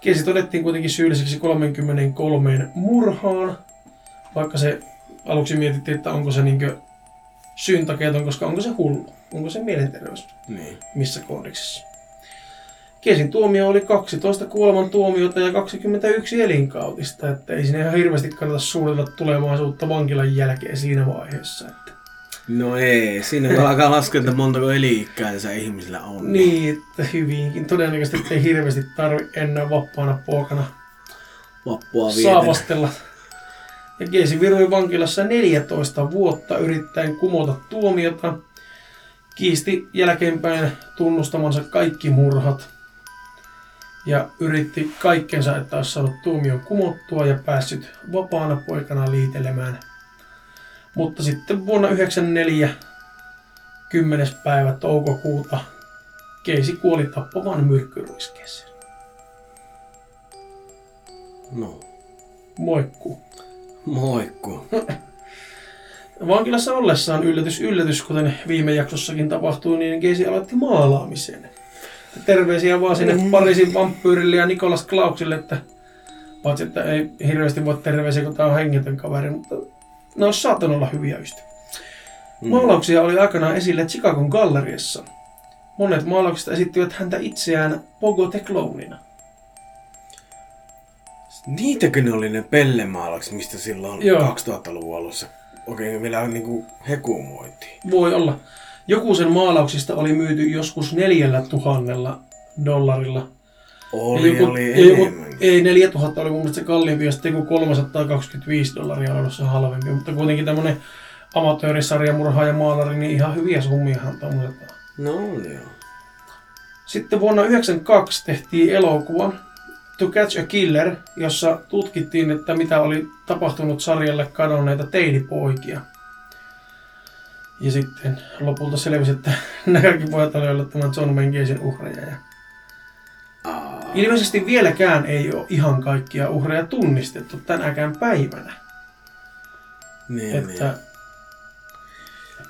[0.00, 3.58] Kesi todettiin kuitenkin syylliseksi 33 murhaan,
[4.34, 4.80] vaikka se
[5.26, 6.76] aluksi mietittiin, että onko se niinkö
[7.56, 10.78] syyntakeeton, koska onko se hullu, onko se mielenterveys Niin.
[10.94, 11.95] missä koodeksissa.
[13.00, 18.58] Kesin tuomio oli 12 kuoleman tuomiota ja 21 elinkautista, että ei sinne ihan hirveästi kannata
[18.58, 21.68] suunnitella tulevaisuutta vankilan jälkeen siinä vaiheessa.
[21.68, 21.92] Että.
[22.48, 26.32] No ei, siinä alkaa laskea, että montako eliikkaa tässä ihmisillä on.
[26.32, 27.64] Niin, että hyvinkin.
[27.64, 30.64] Todennäköisesti ei hirveästi tarvi enää vapaana poikana
[31.66, 32.32] Vappua vietellä.
[32.40, 32.88] saavastella.
[34.00, 38.34] Ja Keisi virui vankilassa 14 vuotta yrittäen kumota tuomiota.
[39.36, 42.75] Kiisti jälkeenpäin tunnustamansa kaikki murhat.
[44.06, 49.78] Ja yritti kaikkensa, että olisi saanut tuomion kumottua ja päässyt vapaana poikana liitelemään.
[50.94, 52.68] Mutta sitten vuonna 1994,
[53.90, 54.28] 10.
[54.44, 55.58] päivä toukokuuta,
[56.42, 58.70] Keisi kuoli tappavan myrkkyruiskeeseen.
[61.52, 61.80] No,
[62.58, 63.18] Moikku.
[63.84, 64.66] moikku.
[66.28, 71.50] Vankilassa ollessaan yllätys yllätys, kuten viime jaksossakin tapahtui, niin Keisi aloitti maalaamisen.
[72.26, 73.30] Terveisiä vaan sinne Mm.
[73.30, 75.56] Pariisin vampyyrille ja Nikolas Klauksille, että
[76.42, 79.54] paitsi että ei hirveästi voi terveisiä, kun tämä on hengitön kaveri, mutta
[80.16, 81.46] ne olisi saattanut olla hyviä ystäviä.
[82.40, 82.48] Mm.
[82.48, 85.04] Maalauksia oli aikanaan esillä Chicagon galleriassa.
[85.78, 88.98] Monet maalauksista esittivät häntä itseään Pogo the Clownina.
[91.46, 94.20] Niitäkö ne oli ne pellemaalaukset, mistä silloin Joo.
[94.20, 95.26] 2000-luvun alussa
[95.66, 97.80] oikein vielä niinku hekumoitiin?
[97.90, 98.38] Voi olla.
[98.88, 102.20] Joku sen maalauksista oli myyty joskus neljällä tuhannella
[102.64, 103.28] dollarilla.
[103.92, 107.46] Oli, joku, oli ja joku, ei 4000 oli mun mielestä se kalliimpi ja sitten joku
[107.46, 109.90] 325 dollaria oli ollut se halvempi.
[109.90, 110.76] Mutta kuitenkin tämmönen
[111.34, 114.56] amatöörisarja, murhaaja, maalari, niin ihan hyviä summiahan tommoset.
[114.98, 115.68] No joo.
[116.86, 119.32] Sitten vuonna 1992 tehtiin elokuva
[119.98, 125.80] To Catch a Killer, jossa tutkittiin, että mitä oli tapahtunut sarjalle kadonneita teinipoikia.
[127.60, 129.32] Ja sitten lopulta selvisi, että
[129.66, 132.00] nämä kaikki pojat oli ollut tämän John Gacyn uhreja.
[132.06, 132.16] Ja
[133.94, 138.52] ilmeisesti vieläkään ei ole ihan kaikkia uhreja tunnistettu tänäkään päivänä.
[140.08, 140.76] niin, Että niin.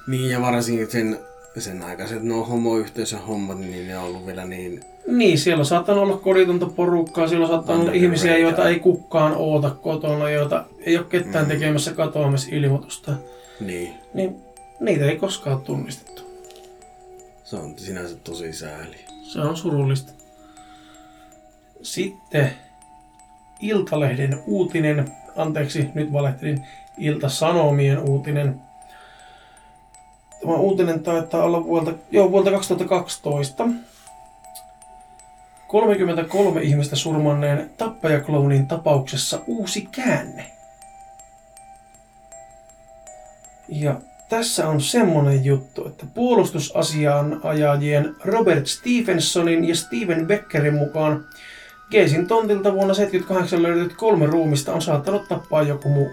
[0.07, 1.19] niin, ja varsinkin sen,
[1.59, 4.85] sen aikaiset no homoyhteisön hommat, niin ne on ollut vielä niin...
[5.07, 9.33] Niin, siellä on saattanut olla koditonta porukkaa, siellä on saattanut olla ihmisiä, joita ei kukaan
[9.37, 11.49] oota kotona, joita ei ole ketään Mm.
[11.49, 13.13] tekemässä katoamisilmoitusta.
[13.61, 13.95] Niin.
[14.15, 14.46] Niin
[14.81, 16.23] niitä ei koskaan tunnistettu.
[17.45, 19.05] Se on sinänsä tosi sääli.
[19.23, 20.13] Se on surullista.
[21.83, 22.53] Sitten
[23.61, 26.67] Iltalehden uutinen, anteeksi, nyt valehtelin,
[26.99, 28.61] Ilta-Sanomien uutinen.
[30.41, 33.69] Tämä uutinen taitaa olla vuodelta, joo, vuodelta 2012.
[35.69, 40.51] 33 ihmistä surmanneen tappajaklounin tapauksessa uusi käänne.
[43.69, 51.25] Ja tässä on semmonen juttu, että puolustusasiaan ajajien Robert Stephensonin ja Steven Beckerin mukaan
[51.91, 56.11] Geisin tontilta vuonna 78 löydetyt kolme ruumista on saattanut tappaa joku muu.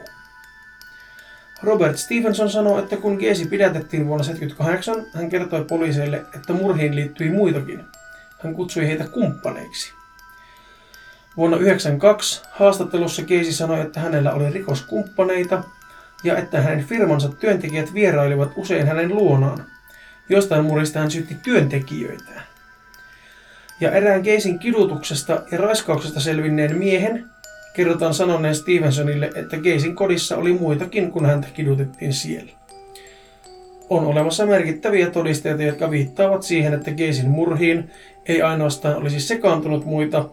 [1.63, 7.29] Robert Stevenson sanoi, että kun Geesi pidätettiin vuonna 78, hän kertoi poliiseille, että murhiin liittyi
[7.29, 7.85] muitakin.
[8.43, 9.93] Hän kutsui heitä kumppaneiksi.
[11.37, 15.63] Vuonna 1992 haastattelussa Keisi sanoi, että hänellä oli rikoskumppaneita
[16.23, 19.65] ja että hänen firmansa työntekijät vierailivat usein hänen luonaan.
[20.29, 22.43] Jostain murista hän syytti työntekijöitään.
[23.79, 27.25] Ja erään Keisin kidutuksesta ja raiskauksesta selvinneen miehen
[27.73, 32.51] kerrotaan sanoneen Stevensonille, että Keisin kodissa oli muitakin, kun häntä kidutettiin siellä.
[33.89, 37.91] On olemassa merkittäviä todisteita, jotka viittaavat siihen, että Keisin murhiin
[38.25, 40.29] ei ainoastaan olisi sekaantunut muita,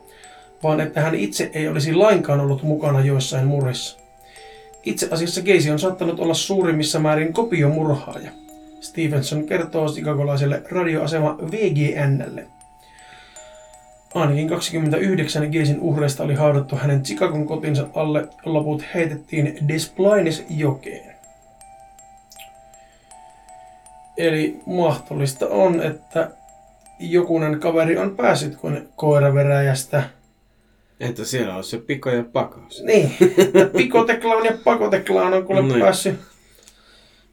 [0.62, 3.99] vaan että hän itse ei olisi lainkaan ollut mukana joissain murhissa.
[4.84, 8.30] Itse asiassa Keisi on saattanut olla suurimmissa määrin kopiomurhaaja.
[8.80, 12.46] Stevenson kertoo chicagolaiselle radioasema VGNlle.
[14.14, 21.14] Ainakin 29 Geisin uhreista oli haudattu hänen Chicagon kotinsa alle, loput heitettiin Des Plaines jokeen.
[24.16, 26.30] Eli mahdollista on, että
[26.98, 28.58] jokunen kaveri on päässyt
[28.96, 30.02] koiraveräjästä
[31.00, 32.82] Että siellä on se piko ja pakas.
[32.82, 33.12] Niin,
[33.76, 35.80] pikoteklaan ja pakoteklaan on kuule Niin.
[35.80, 36.20] päässyt,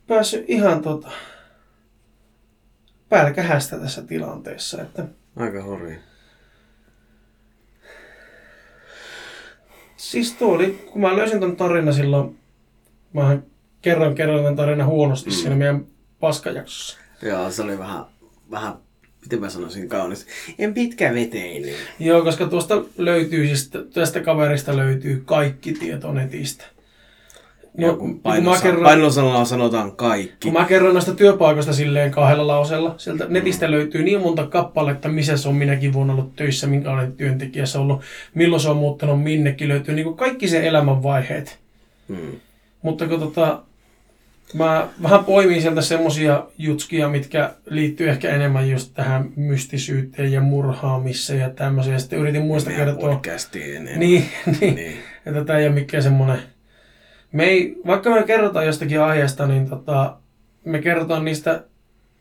[0.07, 1.11] päässyt ihan tota,
[3.09, 4.81] pälkähästä tässä tilanteessa.
[4.81, 5.97] Että Aika hurja.
[9.97, 12.39] Siis tuo oli, kun mä löysin ton tarina silloin,
[13.13, 13.37] mä
[13.81, 15.33] kerran kerran tämän tarina huonosti mm.
[15.33, 15.85] siinä meidän
[16.19, 16.97] paskajaksossa.
[17.21, 18.05] Joo, se oli vähän,
[18.51, 18.73] vähän
[19.27, 20.27] miten mä sanoisin kaunis.
[20.59, 21.73] En pitkäveteinen.
[21.99, 26.65] Joo, koska tuosta löytyy, siis tästä kaverista löytyy kaikki tieto netistä.
[27.77, 28.21] No, kun
[28.63, 30.37] kerron, painosanalla sanotaan kaikki.
[30.43, 35.37] kun mä kerron näistä työpaikoista silleen kahdella lausella, sieltä netistä löytyy niin monta kappaletta, missä
[35.37, 38.01] se on minäkin vuonna ollut töissä, minkä olen työntekijässä ollut,
[38.33, 41.59] milloin se on muuttanut minnekin, löytyy niin kuin kaikki sen elämän vaiheet.
[42.07, 42.39] Hmm.
[42.81, 43.63] Mutta kun tota,
[44.53, 51.39] mä vähän poimin sieltä semmosia jutskia, mitkä liittyy ehkä enemmän just tähän mystisyyteen ja murhaamiseen
[51.39, 51.93] ja tämmöiseen.
[51.93, 53.99] Ja sitten yritin muista Meidän kertoa, podcastiin enemmän.
[53.99, 54.29] niin,
[54.61, 54.97] niin, niin.
[55.25, 56.39] että tämä ei ole mikään semmoinen...
[57.31, 60.17] Me ei, vaikka me kerrotaan jostakin aiheesta, niin tota,
[60.65, 61.63] me kerrotaan niistä,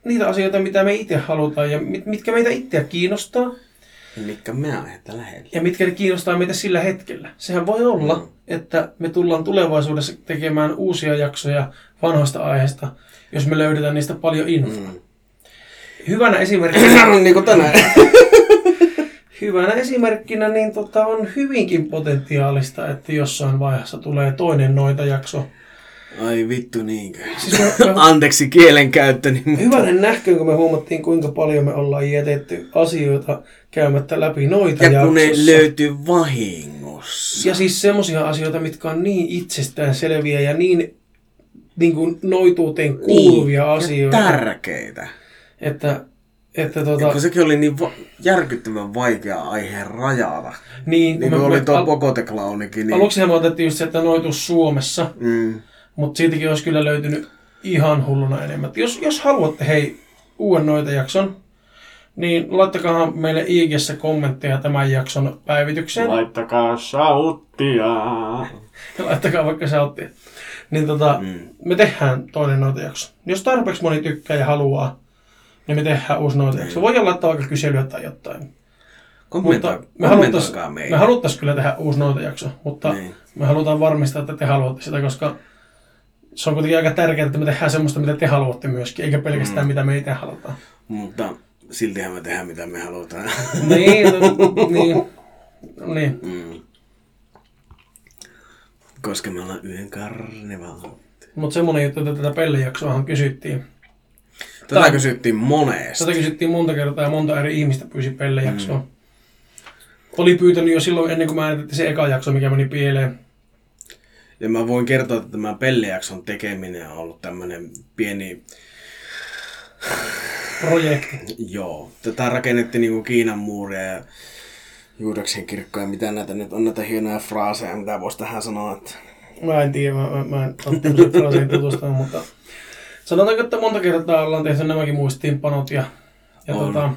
[0.05, 3.51] niitä asioita, mitä me itse halutaan ja mit, mitkä meitä itseä kiinnostaa
[4.16, 5.48] Mitkä me aiheita lähellä.
[5.52, 7.29] ja mitkä kiinnostaa meitä sillä hetkellä.
[7.38, 8.29] Sehän voi olla, Mm.
[8.48, 12.88] että me tullaan tulevaisuudessa tekemään uusia jaksoja vanhoista aiheista,
[13.33, 14.90] jos me löydetään niistä paljon infoa.
[14.92, 15.00] Mm.
[16.09, 17.74] Hyvänä esimerkkinä, niin kuin tänään.
[19.40, 25.46] hyvänä esimerkkinä niin tota, on hyvinkin potentiaalista, että jossain vaiheessa tulee toinen noita jakso.
[26.20, 27.18] Ai vittu niinkö.
[27.38, 29.42] Siis me, me, Anteeksi kielenkäyttöni.
[29.46, 34.85] mutta- hyvänen nähköön, kun me huomattiin, kuinka paljon me ollaan jätetty asioita käymättä läpi noita
[34.85, 35.50] Ja kun ne jaksossa.
[35.52, 37.48] löytyy vahingossa.
[37.48, 40.96] Ja siis semmoisia asioita, mitkä on niin itsestään selviä ja niin,
[41.76, 44.16] niin kuin noituuteen kuuluvia Niin, ja asioita.
[44.18, 45.09] tärkeitä.
[45.61, 46.05] että,
[46.55, 50.52] että Ja tota, kun sekin oli niin va- järkyttävän vaikea aihe rajata.
[50.87, 52.87] niin, Niin me- kuin oli me- tuo al- pokoteklaunikin.
[52.87, 55.55] Niin, Aluksi me otettiin just se, että noitus Suomessa, mm,
[55.96, 57.28] mutta siitäkin olisi kyllä löytynyt
[57.62, 58.70] ihan hulluna enemmän.
[58.76, 60.00] Jos, jos haluatte hei
[60.38, 61.37] uuden noita jakson,
[62.16, 66.09] niin laittakaa meille IGssä kommentteja tämän jakson päivitykseen.
[66.09, 67.87] Laittakaa sauttia.
[69.06, 70.02] Laittakaa vaikka se otti.
[70.70, 71.38] Niin tota, Mm.
[71.64, 73.12] me tehdään toinen noita jakso.
[73.26, 74.98] Jos tarpeeksi moni tykkää ja haluaa,
[75.66, 76.80] niin me tehdään uusi noita jakso.
[76.80, 78.54] Voidaan laittaa vaikka kyselyä tai jotain.
[79.28, 80.90] Kommento- Mutta me haluttais, kommentoikaa meitä.
[80.90, 83.14] me haluttais kyllä tehdä uusi noita jakso, mutta Niin.
[83.35, 85.37] me halutaan varmistaa, että te haluatte sitä, koska
[86.37, 89.66] se on kuitenkin aika tärkeää, että me tehdään semmoista, mitä te haluatte myöskin, eikä pelkästään
[89.66, 89.68] Mm.
[89.68, 90.55] mitä me itse halutaan.
[90.88, 91.35] Mutta
[91.70, 93.25] siltihän me tehdään mitä me halutaan.
[93.68, 95.05] niin, no, niin,
[95.94, 96.18] niin.
[96.22, 96.61] mm.
[99.03, 100.88] Koska me ollaan yhden karnevaali.
[101.35, 103.64] Mutta semmoinen juttu, että tätä pellejaksoahan kysyttiin.
[104.68, 106.05] Tätä Tää- kysyttiin monesti.
[106.05, 108.79] Tätä kysyttiin monta kertaa ja monta eri ihmistä pyysi pellejaksoa.
[108.79, 108.85] Mm.
[110.18, 113.18] Oli pyytänyt jo silloin ennen kuin mä äänitettiin se eka jakso, mikä meni pieleen.
[114.40, 118.42] Ja mä voin kertoa, että tämä pellejakson tekeminen on ollut tämmönen pieni...
[120.61, 121.16] Projekti.
[121.38, 121.90] Joo.
[122.03, 124.03] Tätä rakennettiin niinku Kiinan muuria ja
[124.99, 128.72] Juudaksen kirkkoja ja mitä näitä nyt on näitä hienoja fraaseja, mitä voisi tähän sanoa.
[128.72, 128.90] Että...
[129.42, 130.55] Mä en tiedä, mä, mä, mä en
[131.01, 132.20] ole tämmöisen tutustunut, mutta
[133.05, 135.85] sanotaanko, että monta kertaa ollaan tehty nämäkin muistiinpanot ja,
[136.46, 136.66] ja On.
[136.66, 136.90] tota,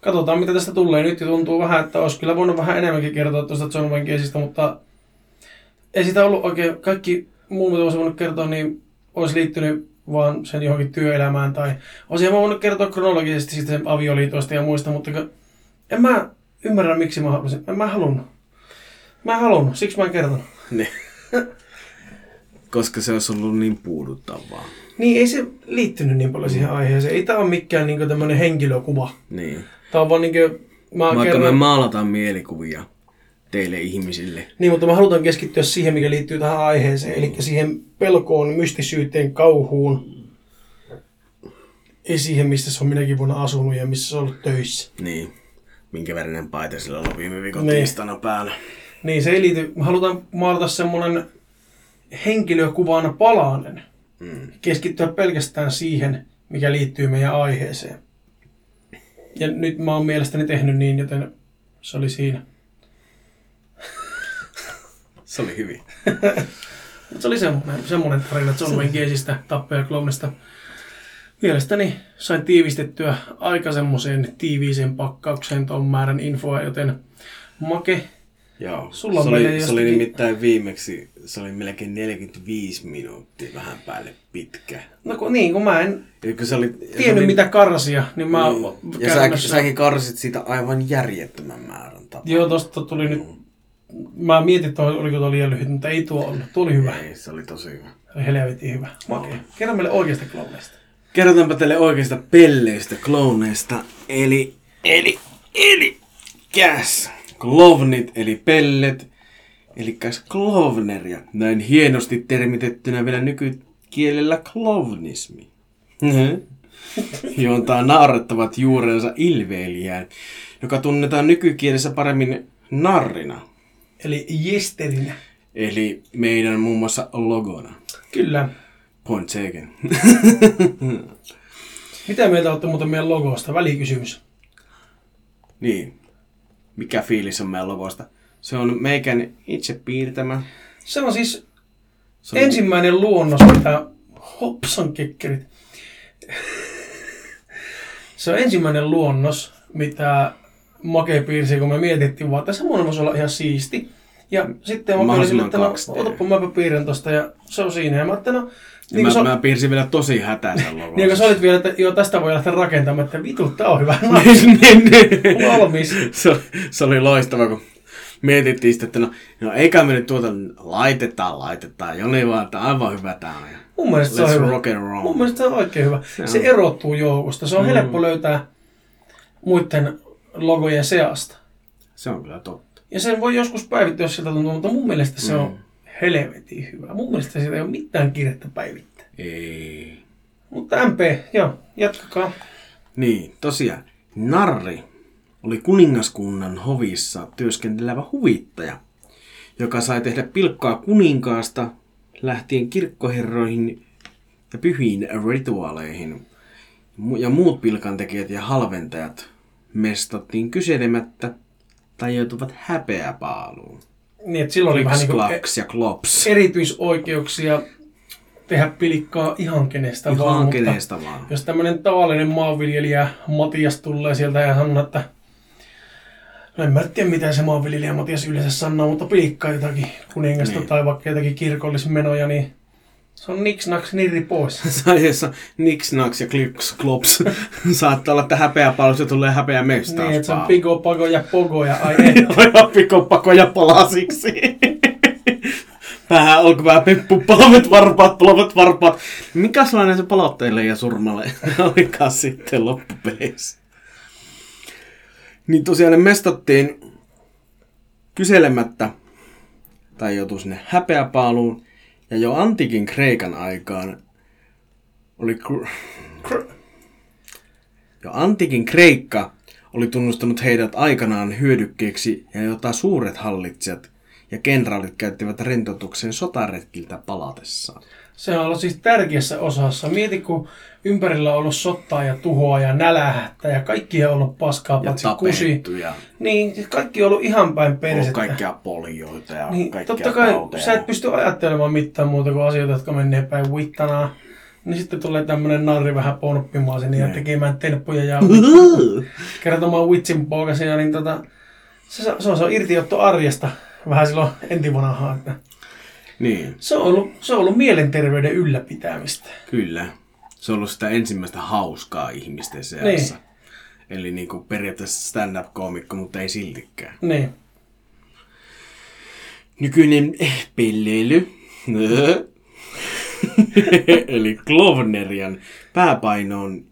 [0.00, 1.02] katsotaan mitä tästä tulee.
[1.02, 4.76] Nyt tuntuu vähän, että olisi kyllä voinut vähän enemmänkin kertoa tuosta John Wayne mutta
[5.98, 8.82] ei sitä ollut oikein, kaikki muu mitä olisi voinut kertoa, niin
[9.14, 11.72] olisi liittynyt vaan sen johonkin työelämään tai
[12.08, 15.10] olisin mä voinut kertoa kronologisesti siitä sen avioliitoista ja muista, mutta
[15.90, 16.30] en mä
[16.64, 17.64] ymmärrä miksi mä halusin.
[17.68, 18.26] En mä halunnut.
[19.24, 20.40] Mä en halunnut, siksi mä en kertonut.
[20.70, 20.88] Niin.
[22.70, 24.64] Koska se olisi ollut niin puuduttavaa.
[24.98, 27.14] Niin, ei se liittynyt niin paljon siihen aiheeseen.
[27.14, 29.10] Ei tää ole mikään niinku tämmönen henkilökuva.
[29.30, 29.64] Niin.
[29.92, 30.58] Tää on vaan niinku...
[30.94, 32.82] Mä Vaikka kerron, me maalataan mielikuvia
[33.50, 34.46] teille ihmisille.
[34.58, 37.14] Niin, mutta me halutaan keskittyä siihen, mikä liittyy tähän aiheeseen.
[37.14, 40.18] Eli siihen pelkoon, mystisyyteen, kauhuun.
[42.04, 44.90] Ei siihen, mistä se on minäkin vuonna asunut ja missä se on ollut töissä.
[45.00, 45.32] Niin.
[45.92, 47.76] Minkä värinen paita sillä oli viime viikon Niin.
[47.76, 48.52] tiistaina päällä.
[49.02, 49.72] Niin, se ei liity.
[49.76, 51.24] Me halutaan maalata semmonen
[52.26, 53.82] henkilökuvana palanen.
[54.20, 54.52] Mm.
[54.62, 57.98] Keskittyä pelkästään siihen, mikä liittyy meidän aiheeseen.
[59.38, 61.32] Ja nyt mä oon mielestäni tehnyt niin, joten
[61.80, 62.42] se oli siinä.
[65.28, 65.80] Se oli hyvin.
[67.10, 70.32] Mut se oli semmoinen, semmoinen tarina John Wayne Gacystä, tappajaklounista.
[71.42, 77.00] Mielestäni sain tiivistettyä aika semmoiseen tiiviiseen pakkaukseen tuon määrän infoa, joten
[77.60, 78.08] Make,
[78.60, 78.88] Joo.
[78.90, 84.14] Sulla se, oli, se oli jostakin- nimittäin viimeksi, se oli melkein 45 minuuttia vähän päälle
[84.32, 84.80] pitkä.
[85.04, 86.04] No kun, niin, kun mä en
[86.36, 89.00] kun se oli, tiennyt oli, mitä karsia, niin mä niin.
[89.00, 92.22] Ja säkin, säkin karsit siitä aivan järjettömän määrän tapaa.
[92.32, 93.47] Joo, tosta tuli nyt...
[94.16, 96.42] Mä mietin, että oliko tuo liian lyhyt, mutta ei tuo ollut.
[96.52, 96.96] Tuo oli hyvä.
[96.96, 97.88] Ei, se oli tosi hyvä.
[97.88, 98.88] Se oli helvetin hyvä.
[99.08, 99.36] Makea.
[99.58, 100.78] Kerro meille oikeasta klooneista.
[101.12, 105.18] Kerrotaanpa teille oikeista pelleistä, klooneista, eli, eli,
[105.54, 105.96] eli,
[106.52, 109.08] käs, klovnit, eli pellet,
[109.76, 115.48] eli käs klovneria, näin hienosti termitettynä vielä nykykielellä klovnismi.
[117.38, 120.06] Juontaa naurettavat juurensa ilveilijään,
[120.62, 123.47] joka tunnetaan nykykielessä paremmin narrina,
[124.04, 125.14] Eli jesterinä.
[125.54, 127.74] eli meidän muun muassa logona.
[128.12, 128.48] Kyllä.
[129.04, 129.72] Point taken.
[132.08, 133.54] Mitä mieltä olette muuten meidän logosta?
[133.54, 134.20] Välikysymys.
[135.60, 136.00] Niin.
[136.76, 138.04] Mikä fiilis on meidän logosta?
[138.40, 140.42] Se on meikän itse piirtämä.
[140.84, 141.46] Se on siis
[142.22, 143.86] Se on ensimmäinen luonnos, mitä...
[144.40, 145.40] Hopsan kekkerit.
[148.16, 150.32] Se on ensimmäinen luonnos, mitä
[150.82, 153.88] Make piirsi, kun me mietittiin vaan, että semmoinen voisi olla ihan siisti.
[154.30, 156.00] Ja sitten Make oli sille, että no, 2D.
[156.00, 157.96] otapa mäpä piirrän tosta ja se on siinä.
[157.96, 158.48] Ja mä ajattelin, no,
[158.92, 160.94] niin mä, kuin mä piirsin vielä tosi hätäisen logon.
[160.96, 163.80] Niin kun sä olit vielä, että joo, tästä voi lähteä rakentamaan, että vitu, tää on
[163.80, 163.94] hyvä.
[164.02, 165.48] niin, niin.
[165.48, 165.94] Valmis.
[166.12, 167.60] se, oli- se oli loistava, kun
[168.22, 169.10] mietittiin sitten, että no,
[169.40, 171.98] no eikä me nyt tuota laitetaan, laitetaan.
[171.98, 173.48] Joni vaan, että aivan hyvä tää on.
[173.76, 174.50] Mun mielestä se on Let's hyvä.
[174.50, 175.02] rock and roll.
[175.02, 176.00] Mun mielestä se on oikein hyvä.
[176.16, 176.44] Se Se on.
[176.44, 177.46] erottuu joukosta.
[177.46, 177.72] Se on Mm.
[177.72, 178.46] helppo löytää
[179.44, 179.98] muiden
[180.34, 181.36] logojen seasta.
[181.96, 182.82] Se on kyllä totta.
[182.90, 185.38] Ja sen voi joskus päivittää, jos sieltä tuntuu, mutta mun mielestä se Mm.
[185.38, 185.58] on
[186.02, 186.94] helvetin hyvä.
[186.94, 189.04] Mun mielestä siitä ei ole mitään kiirettä päivittää.
[189.18, 189.98] Ei.
[190.50, 191.00] Mutta MP,
[191.32, 192.32] joo, jatkakaa.
[192.96, 193.84] Niin, tosiaan.
[194.14, 194.84] Narri
[195.42, 198.80] oli kuningaskunnan hovissa työskentelevä huvittaja,
[199.58, 201.70] joka sai tehdä pilkkaa kuninkaasta
[202.22, 203.82] lähtien kirkkoherroihin
[204.52, 206.26] ja pyhiin rituaaleihin.
[207.18, 209.28] Ja muut pilkantekijät ja halventajat
[209.78, 211.34] mestattiin kyselemättä
[211.96, 213.80] tai joutuvat häpeäpaaluun.
[214.26, 216.26] Niin, että silloin oli vähän niin kuin klaks ja klops.
[216.26, 217.62] erityisoikeuksia
[218.46, 220.20] tehdä pilikkaa ihan kenestä vaan.
[220.20, 221.26] Ihan mutta- kenestä vaan.
[221.30, 225.04] Jos tämmöinen tavallinen maanviljelijä Matias tulee sieltä ja sanoo, että
[226.56, 230.68] no en mä tiedä mitä se maanviljelijä Matias yleensä sanoo, mutta piikkaa jotakin kuningasta niin.
[230.68, 232.52] tai vaikka jotakin kirkollismenoja, niin
[233.18, 234.62] se on niks naks nirri pois.
[234.84, 237.22] Saiessa niks, naks ja kliks, klops.
[237.72, 241.76] Saattaa olla, että häpeäpaalusta tulee häpeä niin, että se on pigo, pago ja pogo ja
[241.82, 242.26] ai ei.
[242.36, 244.32] Aivan pikopakoja palasiksi.
[246.10, 248.98] Vähän alkoi vähän peppu, palavet varpaat, palavet varpaat.
[249.34, 253.58] Mikäslainen se palautteille ja surmalle olikaan sitten loppupeleissä?
[255.46, 256.80] Niin tosiaan ne mestattiin
[258.14, 258.90] kyselemättä
[259.98, 261.67] tai joutui sinne häpeäpaaluun.
[262.10, 264.02] Ja jo antiikin Kreikan aikaan
[265.18, 265.34] oli...
[265.34, 266.52] Kr-
[268.04, 269.32] jo antiikin Kreikka
[269.72, 273.90] oli tunnustanut heidät aikanaan hyödykkeeksi ja jota suuret hallitsijat
[274.30, 277.82] ja kenraalit käyttivät rentoutuksen sotaretkiltä palatessaan.
[278.18, 279.88] Se on ollut siis tärkeässä osassa.
[279.88, 280.48] Mieti, kun
[280.84, 285.06] ympärillä on ollut sottaa ja tuhoa ja nälähättä ja kaikki on ollut paskaa, Ja paitsi
[285.18, 285.62] kusi.
[285.80, 288.12] ja Niin, kaikki on ollut ihan päin persettä.
[288.12, 290.62] kaikkia polioita ja Niin, kaikkia totta kai tauteja.
[290.62, 294.14] sä et pysty ajattelemaan mitään muuta kuin asioita, jotka menee päin vittanaa.
[294.64, 297.14] Niin sitten tulee tämmönen narri vähän ponppimaan sinne ja Niin.
[297.14, 298.20] tekemään temppuja ja
[299.44, 301.20] kertomaan vitsin poikasia, niin tota,
[301.88, 303.48] se, se, on, se on irtiotto arjesta
[303.88, 305.14] vähän silloin entivanhaa.
[305.14, 305.34] Että
[306.18, 309.28] niin, se, on ollut, se on ollut mielenterveyden ylläpitämistä.
[309.50, 309.86] kyllä.
[310.36, 313.14] Se on ollut sitä ensimmäistä hauskaa ihmisten seassa.
[313.14, 313.24] Niin.
[313.90, 316.94] Eli niin kuin periaatteessa stand-up-koomikko, mutta ei siltikään.
[317.00, 317.28] Niin.
[319.60, 320.14] Nykyinen
[320.56, 321.28] pelleily.
[324.08, 325.40] Eli Klovnerian
[325.72, 326.64] pääpainoon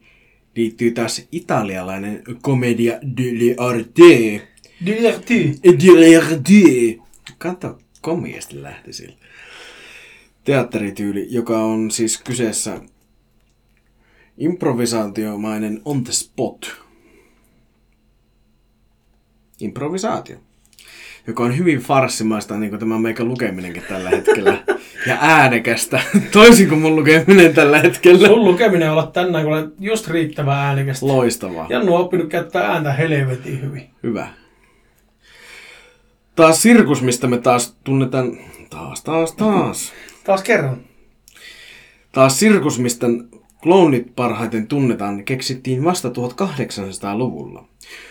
[0.56, 4.40] liittyy taas italialainen komedia dell'arte.
[4.86, 5.54] Diverty.
[5.66, 7.02] Dell'arte.
[7.38, 9.16] Kato, komiasti lähti sillä.
[10.46, 12.80] Teatterityyli, joka on siis kyseessä
[14.38, 16.76] improvisaatiomainen on the spot.
[19.60, 20.36] Improvisaatio.
[21.26, 24.64] Joka on hyvin farssimaista, niin kuin tämä meikä lukeminenkin tällä hetkellä.
[25.06, 26.00] Ja äänekästä,
[26.32, 28.28] toisin kuin mun lukeminen tällä hetkellä.
[28.28, 31.06] Sun lukeminen on ollut tänään, kun olet just riittävän äänekästä.
[31.06, 31.66] Loistavaa.
[31.70, 33.90] Jannu on oppinut käyttää ääntä helvetin hyvin.
[34.02, 34.28] Hyvä.
[36.36, 38.38] Taas sirkus, mistä me taas tunnetaan...
[38.70, 39.92] Taas, taas, taas.
[40.26, 40.80] Taas kerran.
[42.12, 43.06] Taas sirkus, mistä
[43.62, 47.68] kloonit parhaiten tunnetaan, keksittiin vasta 1800-luvulla,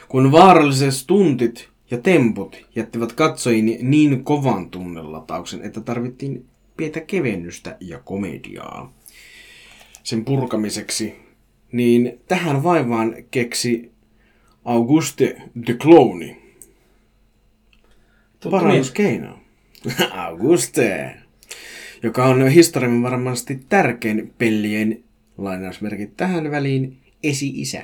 [0.09, 6.45] kun vaaralliset stuntit ja temput jättivät katsojiin niin kovan tunnelatauksen, että tarvittiin
[6.78, 8.93] pientä kevennystä ja komediaa.
[10.03, 11.16] Sen purkamiseksi,
[11.72, 13.91] niin tähän vaivaan keksi
[14.66, 15.74] Auguste de.
[15.74, 16.38] Tuttu mies.
[18.51, 19.39] Parannuskeino.
[20.26, 21.25] Auguste.
[22.06, 25.03] Joka on historian varmasti tärkein pellien
[25.38, 27.82] lainausmerkit tähän väliin esi-isä.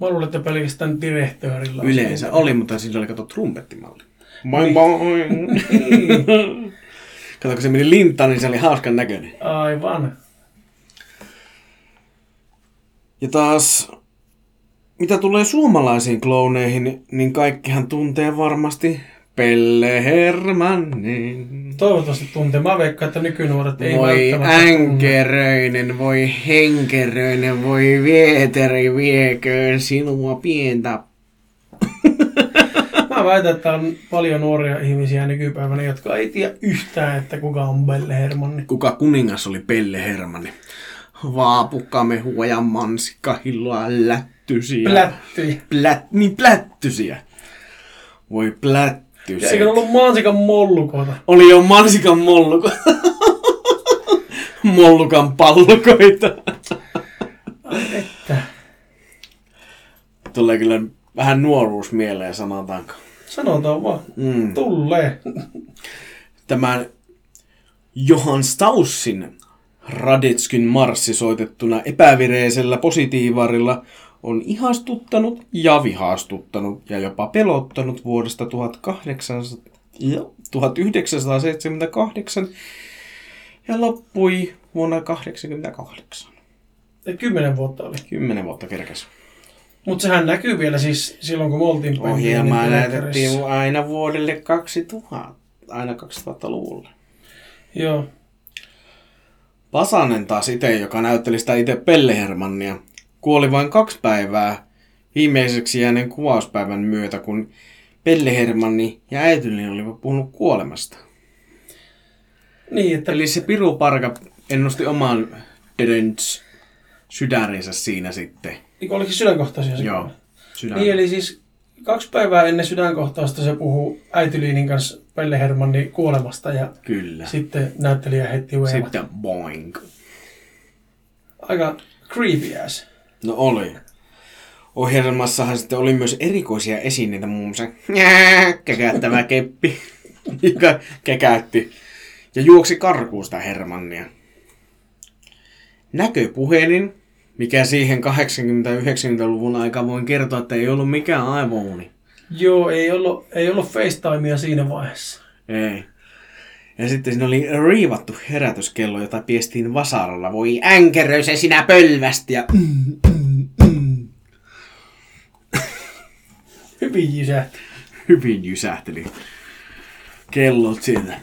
[0.00, 2.32] Mä luulen, että pelkästään direktöörillä on Yleensä se.
[2.32, 4.02] oli, mutta siinä oli kato trumpettimalli.
[4.50, 5.60] Boing boing.
[7.42, 9.32] Kato, kun se meni lintaan, niin se oli hauskan näköinen.
[9.40, 10.16] Aivan.
[13.20, 13.92] Ja taas,
[14.98, 19.00] mitä tulee suomalaisiin klooneihin, niin kaikkihan tuntee varmasti
[19.36, 21.74] Pelle Hermannin.
[21.76, 22.60] Toivottavasti tuntee.
[22.60, 24.92] Mä veikkaan, että nykynuoret ei Voi välttämättä tunne.
[24.92, 30.98] änkeröinen, voi henkeröinen, voi vieteri vieköön sinua pientä.
[33.10, 37.84] Mä väitän, että on paljon nuoria ihmisiä nykypäivänä, jotka ei tiedä yhtään, että kuka on
[37.86, 38.62] Belle Hermanni.
[38.62, 40.52] Kuka kuningas oli Pelle Hermanni?
[41.24, 44.90] Vaapukkamehua ja mansikkahilloa lättysiä.
[44.90, 45.60] Plättyi.
[45.70, 47.16] Plät, niin plättysiä.
[48.30, 48.56] Voi
[49.28, 49.50] Ja plättysiä.
[49.50, 51.12] eikö ollut mansikan mollukota?
[51.26, 52.70] Oli jo mansikan molluko.
[54.62, 56.36] Mollukan pallukoita.
[57.64, 58.36] Ai että.
[60.32, 60.80] Tulee kyllä
[61.16, 62.92] vähän nuoruus mieleen, sanotaanko.
[63.26, 64.00] Sanotaan vaan.
[64.16, 64.54] Mm.
[64.54, 65.20] Tulee.
[66.46, 66.86] Tämän
[67.94, 69.36] Johann Staussin
[69.88, 73.82] Radetskin marssi soitettuna epävireisellä positiivarilla
[74.26, 82.48] on ihastuttanut ja vihastuttanut ja jopa pelottanut vuodesta 1800, ja 1978
[83.68, 86.32] ja loppui vuonna 1988.
[87.06, 87.96] Ja Kymmenen vuotta oli.
[88.08, 89.06] Kymmenen vuotta kerkes.
[89.86, 95.34] Mutta sehän näkyy vielä siis silloin, kun me oltiin Ohjelmaa näytettiin aina vuodelle 2000,
[95.70, 96.88] aina 2000-luvulle.
[97.74, 98.04] Joo.
[99.70, 102.76] Pasanen taas itse, joka näytteli sitä itse Pelle Hermannia,
[103.26, 104.66] kuoli vain kaksi päivää
[105.14, 107.50] viimeiseksi jääneen kuvauspäivän myötä, kun
[108.04, 110.96] Pelle Hermanni ja äitillinen olivat puhunut kuolemasta.
[112.70, 114.14] Niin, että Eli se Piru Parka
[114.50, 115.36] ennusti oman
[115.82, 116.42] Dödens
[117.08, 118.56] sydärinsä siinä sitten.
[118.80, 120.10] niin oliko se sydänkohtaisia se Joo,
[120.54, 120.78] sydän.
[120.78, 121.42] Niin, eli siis
[121.82, 127.26] kaksi päivää ennen sydänkohtausta se puhuu äitiliinin kanssa Pelle Hermannin kuolemasta ja Kyllä.
[127.26, 128.70] sitten näyttelijä heti uevat.
[128.84, 129.76] Sitten boing.
[131.48, 131.76] Aika
[132.08, 132.95] creepy ass.
[133.24, 133.72] No oli.
[134.76, 137.66] Ohjelmassahan sitten oli myös erikoisia esineitä, muun muassa
[138.64, 139.78] kekättävä keppi,
[140.42, 141.72] joka kekäytti
[142.34, 144.04] ja juoksi karkuun sitä Hermannia.
[145.92, 146.94] Näköpuhelin,
[147.38, 151.90] mikä siihen 80-90-luvun aikaan voin kertoa, että ei ollut mikään aivouni.
[152.30, 155.22] Joo, ei ollut, ei ollut FaceTimea siinä vaiheessa.
[155.48, 155.84] Ei.
[156.78, 160.32] Ja sitten siinä oli riivattu herätyskello, jota piestiin vasaralla.
[160.32, 162.44] Voi änkeröi se sinä pölvästi ja...
[166.80, 167.58] Hyvin jysähti.
[168.08, 169.04] Hyvin jysähteli.
[170.30, 171.20] kellot siitä.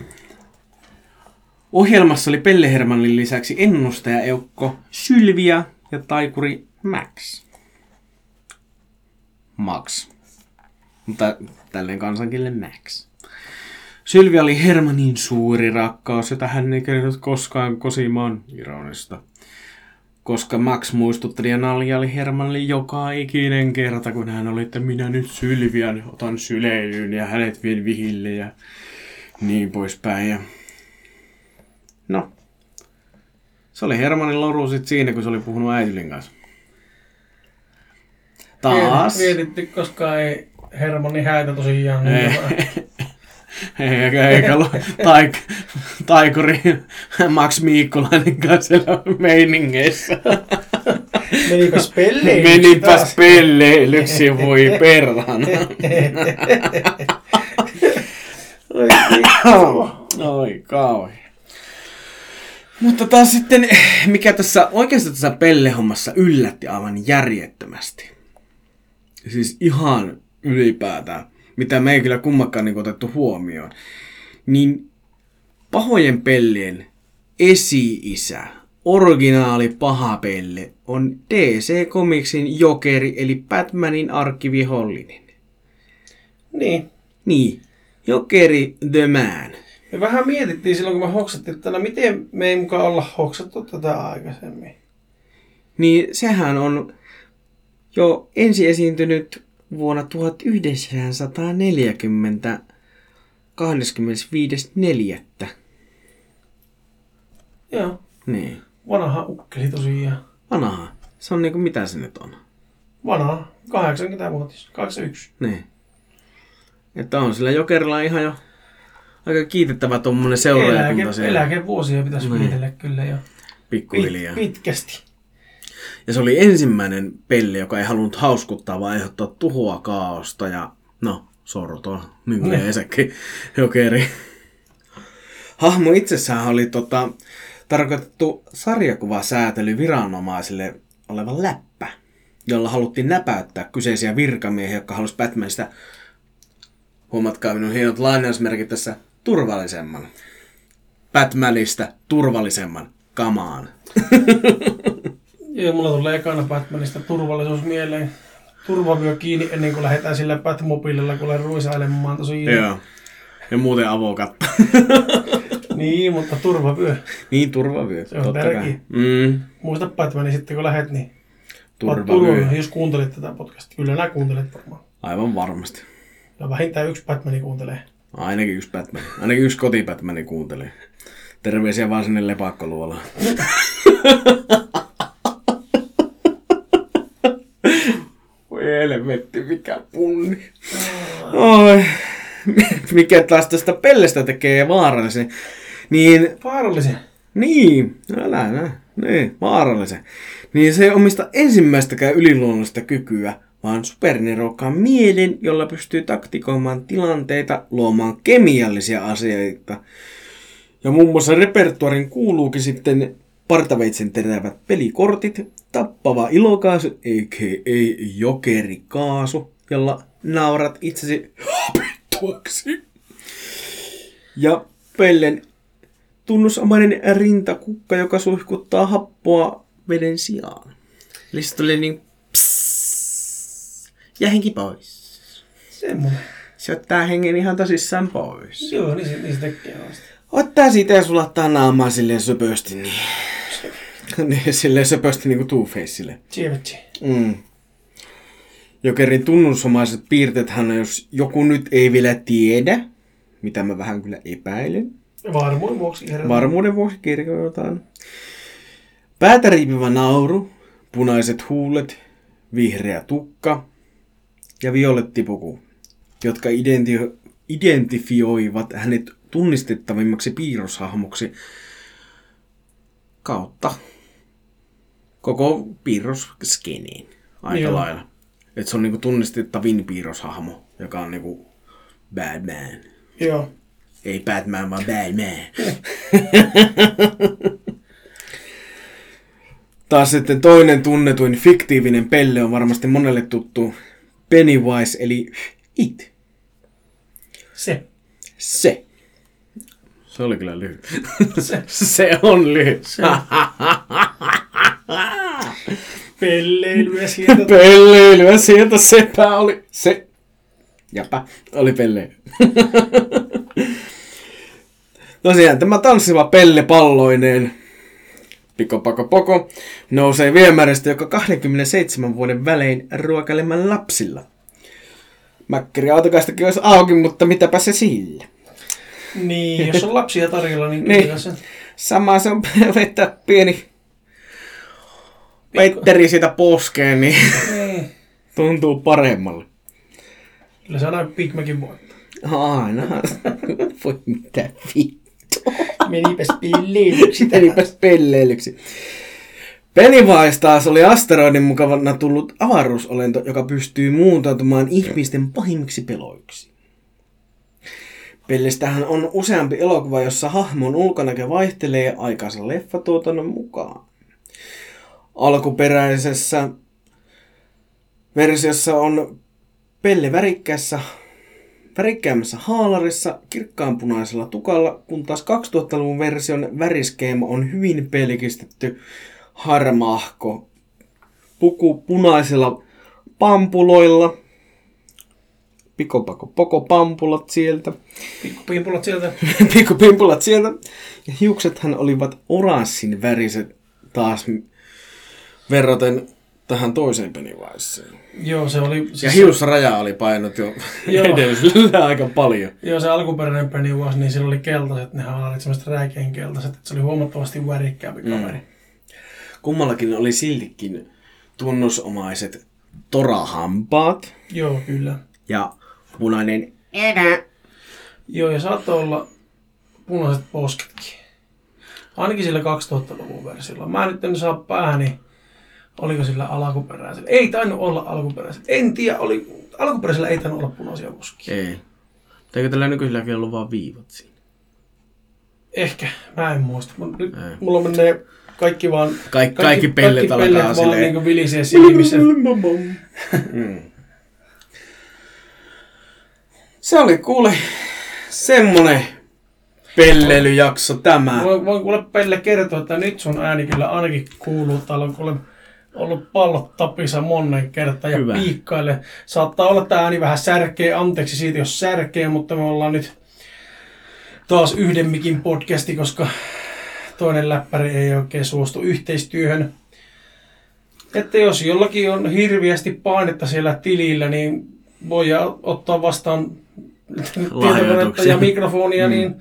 [1.72, 7.44] Ohjelmassa oli Pelle Hermannin lisäksi ennustaja Eukko, Sylvia ja taikuri Max.
[9.58, 10.10] Max.
[11.06, 11.38] Mutta
[11.72, 13.13] tälleen kansankille Max.
[14.06, 19.22] Sylvia oli Hermanin suuri rakkaus, jota hän ei kertonut koskaan kosimaan ironista.
[20.24, 25.10] Koska Max muistutteli ja nalja oli Hermanille joka ikinen kerta, kun hän oli, että minä
[25.10, 28.52] nyt Sylvian otan syleilyyn ja hänet vien vihille ja
[29.42, 30.30] niin poispäin.
[30.30, 30.40] Ja...
[32.08, 32.32] No.
[33.74, 36.32] Se oli Hermanin loru sit siinä, kun se oli puhunut äitylin kanssa.
[38.62, 39.18] Taas.
[39.18, 40.48] Mietitty, koska ei
[40.80, 42.08] Hermanni häitä tosiaan.
[42.08, 42.30] Ei.
[42.76, 42.83] Niin
[43.80, 44.54] Eikä, eikä
[45.04, 45.38] taik,
[46.06, 46.62] taikuri
[47.30, 50.20] Max Miikkulainen kanssa siellä meiningeissä.
[51.50, 53.16] Menipäs pelleilyksi Menipäs taas.
[53.16, 55.48] pelleilyksi, voi perhana.
[60.20, 61.14] Oi, kauhi.
[62.80, 63.70] Mutta taas sitten,
[64.06, 68.12] mikä tässä oikeasti tässä pellehommassa yllätti aivan järjettömästi.
[69.30, 71.26] Siis ihan ylipäätään,
[71.56, 73.72] mitä me ei kyllä kummakaan niin otettu huomioon.
[74.46, 74.90] Niin
[75.72, 76.86] pahojen pellien
[77.40, 78.44] esi-isä,
[78.86, 85.24] originaali paha pelle, on DC Comicsin jokeri, eli Batmanin arkkivihollinen.
[86.54, 86.90] Niin.
[87.26, 87.62] Niin,
[88.08, 89.52] jokeri The Man.
[89.92, 93.64] Me vähän mietittiin silloin, kun me hoksattiin, että no miten me ei mukaan olla hoksattu
[93.64, 94.76] tätä aikaisemmin.
[95.78, 96.94] Niin sehän on
[97.96, 99.44] jo ensi esiintynyt
[99.78, 102.60] vuonna 1940
[105.42, 105.48] 25.4.
[107.72, 108.00] Joo.
[108.26, 108.62] Niin.
[108.90, 110.26] Vanha ukkeli tosiaan.
[110.52, 110.92] Vanha.
[111.20, 112.36] Se on niinku mitä se nyt on.
[113.06, 113.48] Vanha.
[113.70, 114.70] 80-vuotias.
[114.74, 115.32] 81.
[115.40, 115.64] Niin.
[116.96, 118.34] Että on sillä Jokerilla ihan jo
[119.26, 121.40] aika kiitettävä tommonen seuraajakunta Eläke, siellä.
[121.42, 122.40] eläkevuosia pitäisi Niin.
[122.42, 123.16] viitellä kyllä jo.
[123.70, 124.36] Pikkuhiljaa.
[124.36, 125.04] Pit, pitkästi.
[126.08, 131.28] Ja se oli ensimmäinen peli, joka ei halunnut hauskuttaa, vaan aiheuttaa tuhoa, kaaosta ja no,
[131.44, 132.36] sortoa, Ne.
[132.36, 133.14] yleensäkin
[133.58, 134.08] jokeri.
[135.58, 137.10] Hahmo itsessään oli tota,
[137.70, 140.76] tarkoitettu sarjakuvasäätely viranomaisille
[141.10, 141.88] oleva läppä,
[142.48, 145.68] jolla haluttiin näpäyttää kyseisiä virkamiehiä, jotka halusivat Batmanista,
[147.12, 150.08] huomatkaa minun hienot lainausmerkit tässä, turvallisemman.
[151.14, 153.70] Batmanista turvallisemman kamaan.
[155.56, 158.12] Joo, mulla tulee ekana Batmanista turvallisuus mieleen.
[158.68, 162.56] Turvavyö kiinni ennen kuin lähdetään sillä Batmobiililla, kun olen ruisailemaan tosiaan.
[162.56, 162.78] Joo.
[163.52, 164.46] Ja muuten avokatta.
[165.76, 166.96] Niin, mutta turvavyö.
[167.32, 168.06] niin, turvavyö.
[168.06, 168.64] Se on tärkeä.
[168.90, 171.12] Mm, Muista Batmani sitten, kun lähet, niin
[171.80, 172.06] turvavyö.
[172.06, 173.76] turvavyö, jos kuuntelet tätä podcastia.
[173.76, 174.82] Kyllä nää kuuntelet varmaan.
[175.04, 175.82] Aivan varmasti.
[176.40, 177.80] Ja vähintään yksi Batmani kuuntelee.
[178.18, 179.04] Ainakin yksi Batman.
[179.22, 180.72] Ainakin yksi koti Batmani kuuntelee.
[181.44, 183.02] Terveisiä vaan sinne lepakkoluolaan.
[188.50, 190.38] Voi helvetti, mikä punni.
[191.34, 191.84] Oi.
[192.92, 195.30] Mikä taas tästä pellestä tekee vaarallisen.
[195.90, 196.98] Niin Vaarallisen.
[197.34, 198.72] Niin, älä näe.
[198.96, 200.04] Niin, vaarallisen.
[200.54, 203.34] Niin se ei omista ensimmäistäkään yliluonnollista kykyä,
[203.64, 209.84] vaan supernerokkaan mielen, jolla pystyy taktikoimaan tilanteita, luomaan kemiallisia asioita.
[210.84, 213.16] Ja muun muassa repertuarin kuuluukin sitten
[213.54, 215.42] partaveitsen terävät pelikortit,
[215.72, 218.04] tappava ilokaasu, a.k.a.
[218.16, 222.84] jokerikaasu, jolla naurat itsesi hapittuaksi.
[224.38, 224.66] Ja
[224.98, 225.42] pellen
[226.26, 230.76] tunnusomainen rintakukka, joka suihkuttaa happoa veden sijaan.
[231.34, 232.02] Eli se tuli niin
[234.20, 235.22] ja henki pois.
[235.70, 236.20] Semmoinen.
[236.58, 238.72] Se ottaa hengen ihan tosissaan pois.
[238.72, 240.04] Joo, niin se, niin se tekee vasta.
[240.32, 242.94] Ottaa siitä ja sulattaa naamaa silleen söpösti niin.
[244.28, 246.14] Niin, silleen söpösti niinku Two-Faceille.
[246.30, 246.78] Tsievetsi.
[247.02, 247.36] Mm.
[248.84, 252.86] Jokerin tunnusomaiset piirteethän, jos joku nyt ei vielä tiedä,
[253.42, 254.92] mitä mä vähän kyllä epäilen,
[255.34, 256.30] Varmuuden vuoksi kerran.
[256.30, 257.84] Varmuuden vuoksi kirjoitetaan.
[259.20, 260.50] Päätä riipivä nauru,
[260.92, 262.00] punaiset huulet,
[262.56, 263.66] vihreä tukka
[264.64, 265.60] ja violettipuku,
[266.24, 267.18] jotka identi-
[267.50, 271.32] identifioivat hänet tunnistettavimmaksi piirroshahmoksi
[273.24, 273.74] kautta
[275.24, 277.06] koko piirrosskeneen
[277.44, 277.74] aika Joo.
[277.74, 278.08] lailla.
[278.56, 281.48] Et se on niinku tunnistettavin piirroshahmo, joka on niinku
[282.16, 282.80] Batman.
[283.20, 283.52] Joo.
[284.06, 285.38] Ei Batman, vaan Batman.
[289.90, 293.74] Taas sitten toinen tunnetuin fiktiivinen pelle on varmasti monelle tuttu
[294.30, 295.32] Pennywise, eli
[295.78, 296.12] It.
[297.54, 297.84] Se.
[298.38, 298.86] Se.
[300.08, 300.88] Se oli kyllä lyhyt.
[301.40, 302.84] Se, Se on lyhyt.
[302.84, 303.04] se
[306.20, 307.46] pelleilyä sieltä.
[307.46, 309.64] Pelleilyä sieltä sepä oli.
[309.72, 310.08] Se.
[310.94, 311.24] Jäpä.
[311.56, 312.12] Oli pelleily.
[315.24, 317.54] Tosiaan tämä tanssiva pelle palloineen
[318.58, 319.50] Piko Pako Poko
[319.92, 324.24] nousee viemäristä joka 27 vuoden välein ruokailemaan lapsilla.
[325.48, 328.26] Mäkkäri autokaistakin olisi auki, mutta mitäpä se sillä.
[329.16, 331.20] Niin, jos on lapsia tarjolla, niin Niin.
[331.20, 331.32] se...
[331.76, 332.42] Sama se on
[332.76, 333.66] vetää pieni
[335.54, 337.16] Petteri siitä poskeen, niin
[337.52, 337.92] Niin.
[338.36, 339.46] tuntuu paremmalle.
[340.68, 341.98] Kyllä se aina Big Macin voittaa.
[342.64, 342.84] Aina.
[343.84, 345.52] Voi mitä vittu.
[345.90, 347.28] Menipäs pelleilyksi.
[347.32, 348.58] Elipäs pelleilyksi.
[349.74, 356.52] Pennywise taas oli asteroidin mukavana tullut avaruusolento, joka pystyy muuntautumaan ihmisten pahimmiksi peloiksi.
[358.28, 363.86] Pellistähän on useampi elokuva, jossa hahmon ulkonäkö vaihtelee aikansa leffatuotannon mukaan.
[365.16, 366.50] Alkuperäisessä
[368.16, 369.20] versiossa on
[369.82, 370.80] Pelle värikkäässä
[371.78, 378.80] värikkäämmässä haalarissa kirkkaanpunaisella tukalla, kun taas 2000-luvun version väriskeema on hyvin pelkistetty
[379.34, 380.50] harmahko
[381.40, 382.64] puku punaisilla
[383.20, 384.18] pampuloilla.
[385.78, 387.74] Pikopako poko pampulat sieltä.
[388.22, 389.14] Pikkupimpulat sieltä.
[389.54, 390.50] Pikkupimpulat sieltä.
[391.08, 393.56] Ja hiuksethan olivat oranssin väriset
[393.94, 394.26] taas
[395.52, 396.08] verraten
[396.48, 398.00] tähän toiseen Pennywiseen.
[398.24, 398.90] Joo, se oli...
[398.92, 400.54] Ja Siis hiusraja oli painot jo
[400.88, 402.52] edellisellä aika paljon.
[402.64, 406.74] Joo, se alkuperäinen Pennywise, niin sillä oli keltaiset, ne haalarit, semmoiset räikeän keltaiset, että se
[406.74, 408.48] oli huomattavasti värikkäämpi kaveri.
[409.42, 410.90] Kummallakin oli siltikin
[411.38, 412.48] tunnusomaiset
[412.92, 415.00] torahampaat Joo, kyllä.
[415.30, 415.54] ja
[416.00, 417.24] punainen enä.
[418.08, 419.08] Joo, ja saattoi olla
[419.86, 420.94] punaiset posketkin.
[421.98, 423.66] Ainakin sillä 2000-luvun versiolla.
[423.68, 425.00] Mä nyt en saa päähäni,
[425.82, 427.10] oliko sillä alkuperäisellä.
[427.10, 428.46] Ei tainnut olla alkuperäisellä.
[428.48, 431.36] En tiedä, oli, alkuperäisellä ei tainnut olla punaisia poskia.
[431.36, 431.60] Ei.
[432.36, 434.14] Eikö tällä nykyiselläkin ollut vaan viivat siinä?
[435.54, 436.74] Ehkä, mä en muista.
[436.98, 437.38] Nyt, Ei.
[437.40, 438.06] mulla menee
[438.40, 438.90] kaikki vaan...
[439.10, 440.82] Kaikki, kaikki pellet kaikki alkaa vaan silleen.
[440.82, 441.98] niinku vilisee silmissä.
[443.32, 443.62] Mm.
[446.62, 447.34] Se oli kuule
[448.10, 448.82] semmonen
[449.76, 451.22] pellelyjakso tämä.
[451.24, 454.58] Voin, voin kuule Pelle kertoa, että nyt sun ääni kyllä ainakin kuuluu.
[454.58, 455.14] Täällä on kuule
[455.76, 458.14] ollut pallot tapissa monen kertaa ja Hyvä.
[458.14, 458.80] piikkaille.
[459.06, 460.74] Saattaa olla, että ääni vähän särkee.
[460.74, 462.94] Anteeksi siitä, jos särkee, mutta me ollaan nyt
[464.28, 466.08] taas yhden mikin podcasti, koska
[466.98, 469.54] toinen läppäri ei oikein suostu yhteistyöhön.
[470.96, 474.48] Että jos jollakin on hirviästi painetta siellä tilillä, niin
[474.90, 475.08] voi
[475.44, 476.32] ottaa vastaan
[477.14, 478.92] tietokonetta ja mikrofonia, Mm.
[478.94, 479.16] niin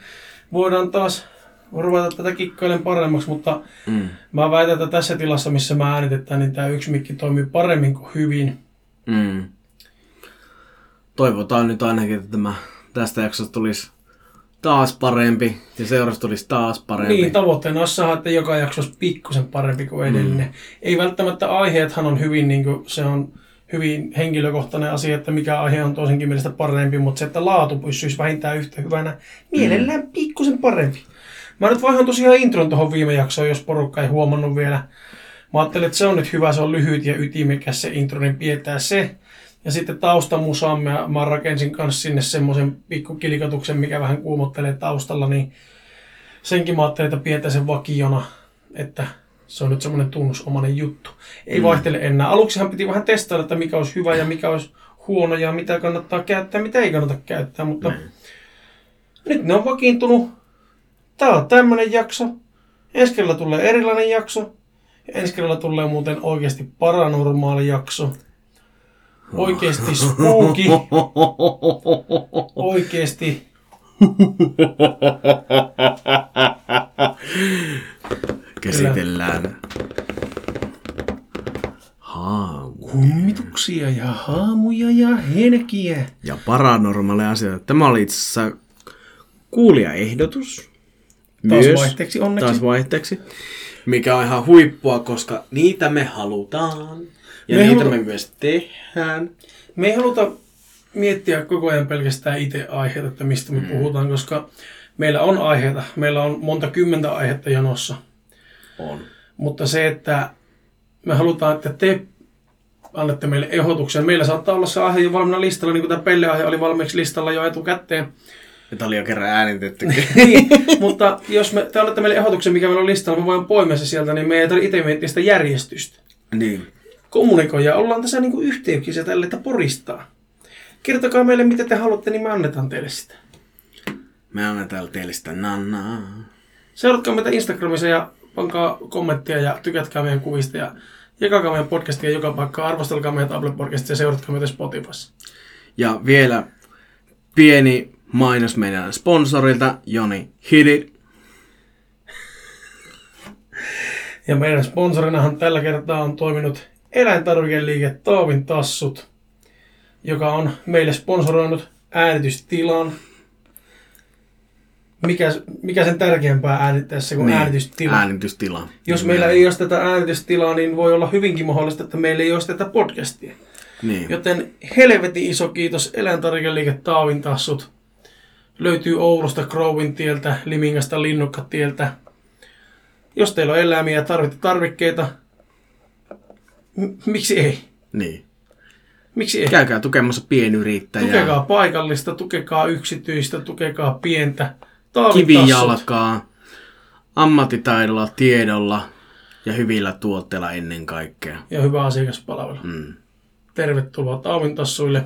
[0.52, 1.26] voidaan taas
[1.72, 4.08] ruveta tätä kikkailen paremmaksi, mutta Mm.
[4.32, 8.10] mä väitän, että tässä tilassa, missä mä äänitetään, niin tämä yksi mikki toimii paremmin kuin
[8.14, 8.58] hyvin.
[9.06, 9.44] Mm.
[11.16, 12.54] Toivotaan nyt ainakin, että tämä,
[12.94, 13.90] tästä jaksosta tulisi
[14.62, 17.14] taas parempi ja seuraavasta tulisi taas parempi.
[17.14, 20.46] Niin, tavoitteena olisi saada, että joka jakso olisi pikkusen parempi kuin edellinen.
[20.46, 20.52] Mm.
[20.82, 23.32] Ei välttämättä aiheethan on hyvin, niin kuin, se on
[23.72, 28.18] hyvin henkilökohtainen asia, että mikä aihe on toisenkin mielestä parempi, mutta se, että laatu pysyisi
[28.18, 29.16] vähintään yhtä hyvänä,
[29.52, 30.98] mielellään pikkusen parempi.
[31.62, 34.84] Mä nyt vaihan tosiaan intron tuohon viime jaksoon, jos porukka ei huomannut vielä.
[35.52, 38.36] Mä ajattelin, että se on nyt hyvä, se on lyhyt ja ytimekäs se intro, niin
[38.36, 39.14] pidetään se.
[39.64, 45.52] Ja sitten taustamusaan mä, mä rakensin kanssa sinne semmoisen pikkukilikatuksen, mikä vähän kuumottelee taustalla, niin
[46.42, 48.26] senkin mä ajattelin, että pidetään sen vakiona,
[48.74, 49.06] että
[49.46, 51.10] se on nyt semmoinen tunnusomainen juttu.
[51.46, 51.64] Ei mm.
[51.64, 52.28] vaihtele enää.
[52.28, 54.70] Aluksihan piti vähän testailla, että mikä olisi hyvä ja mikä olisi
[55.08, 57.96] huono ja mitä kannattaa käyttää, mitä ei kannata käyttää, mutta Mm.
[59.28, 60.41] nyt ne on vakiintunut.
[61.16, 62.24] Tää on tämmönen jakso.
[62.94, 64.40] Ensi kerralla tulee erilainen jakso.
[65.08, 68.12] Ja ensi kerralla tulee muuten oikeasti paranormaali jakso.
[69.32, 70.62] Oikeasti spooky.
[72.56, 73.48] Oikeasti.
[78.60, 79.56] Käsitellään
[82.90, 86.06] Kummituksia ja haamuja ja henkiä.
[86.22, 87.64] ja paranormaaleja asioita.
[87.64, 88.56] Tämä oli itse asiassa
[89.50, 90.71] kuulijaehdotus.
[91.48, 92.46] Taas vaihteeksi onneksi.
[92.46, 93.20] Taas vaihteeksi.
[93.86, 97.00] Mikä on ihan huippua, koska niitä me halutaan.
[97.48, 99.30] Ja Me niitä halu- me myös tehdään.
[99.76, 100.30] Me ei haluta
[100.94, 103.66] miettiä koko ajan pelkästään itse aiheita, että mistä me mm.
[103.66, 104.48] puhutaan, koska
[104.98, 105.82] meillä on aiheita.
[105.96, 107.94] Meillä on monta kymmentä aihetta janossa.
[108.78, 109.00] On.
[109.36, 110.30] Mutta se, että
[111.06, 112.00] me halutaan, että te
[112.92, 114.06] annatte meille ehdotuksen.
[114.06, 117.32] Meillä saattaa olla se aihe jo valmiina listalla, niin kuin tämä pelleaihe oli valmiiksi listalla
[117.32, 118.08] jo etukäteen.
[118.72, 120.04] Että oli jo kerran äänitettykin.
[120.26, 120.48] niin,
[120.80, 123.86] mutta jos me, te olette meille ehdotuksen, mikä meillä on listalla, me voin poimia se
[123.86, 125.98] sieltä, niin me ei tarvitse itse miettiä sitä järjestystä.
[126.34, 126.66] niin.
[127.10, 130.10] Kommunikoja, ollaan tässä niinku yhteyksissä tälle, että poristaa.
[130.82, 133.14] Kertokaa meille, mitä te haluatte, niin me annetaan teille sitä.
[134.32, 136.02] Me annetaan teille sitä nannaa.
[136.74, 140.74] Seuratkaa meitä Instagramissa ja pankaa kommenttia ja tykätkää meidän kuvista ja
[141.20, 142.68] jakakaa meidän podcastia joka paikkaan.
[142.68, 145.12] Arvostelkaa meidän Apple Podcastia ja seuratkaa meitä Spotifyssa.
[145.76, 146.46] Ja vielä
[147.34, 150.92] pieni mainos meidän sponsorilta, Joni Hidit.
[154.28, 159.08] Ja meidän sponsorinahan tällä kertaa on toiminut eläintarvikeliike Taavin Tassut,
[160.04, 162.92] joka on meille sponsoroinut äänitystilan.
[165.06, 165.32] Mikä,
[165.62, 167.96] mikä sen tärkeämpää äänittäessä kuin niin, äänitystila?
[167.96, 168.68] Äänitystila.
[168.86, 172.40] Jos meillä ei ole tätä äänitystilaa, niin voi olla hyvinkin mahdollista, että meillä ei ole
[172.46, 173.34] tätä podcastia.
[173.82, 174.10] Niin.
[174.10, 177.70] Joten helvetin iso kiitos eläintarvikeliike Taavin Tassut.
[178.58, 181.92] Löytyy Oulusta Crowin tieltä, Limingasta Linnukkatieltä.
[183.16, 185.08] Jos teillä on eläimiä ja tarvitte tarvikkeita,
[186.76, 187.64] m- miksi ei?
[187.92, 188.24] niin.
[189.14, 189.48] Miksi ei?
[189.48, 191.06] Käykää tukemassa pienyrittäjää.
[191.06, 194.54] Tukekaa paikallista, tukekaa yksityistä, tukekaa pientä.
[195.12, 196.28] Kivijalkaa.
[197.16, 198.88] Ammattitaidolla, tiedolla
[199.46, 201.38] ja hyvillä tuotteilla ennen kaikkea.
[201.50, 202.58] Ja hyvä asiakaspalvelu.
[202.62, 202.94] Mm.
[203.54, 205.04] Tervetuloa Taavin Tassuille.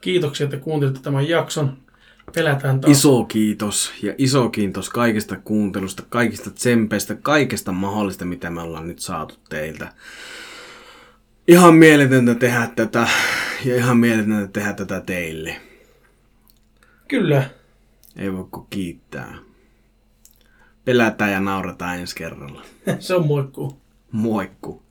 [0.00, 1.76] Kiitoksia, että kuuntelitte tämän jakson.
[2.34, 2.98] Pelätään taas.
[2.98, 8.98] Iso kiitos ja iso kiitos kaikista kuuntelusta, kaikista tsempeistä, kaikesta mahdollista, mitä me ollaan nyt
[8.98, 9.92] saatu teiltä.
[11.48, 13.08] Ihan mieletöntä tehdä tätä
[13.64, 15.56] ja ihan mieletöntä tehdä tätä teille.
[17.08, 17.50] Kyllä.
[18.16, 19.34] Ei voi kuin kiittää.
[20.84, 22.62] Pelätään ja naurataan ensi kerralla.
[22.98, 23.80] Se on moikkuu.
[24.12, 24.83] Moikku.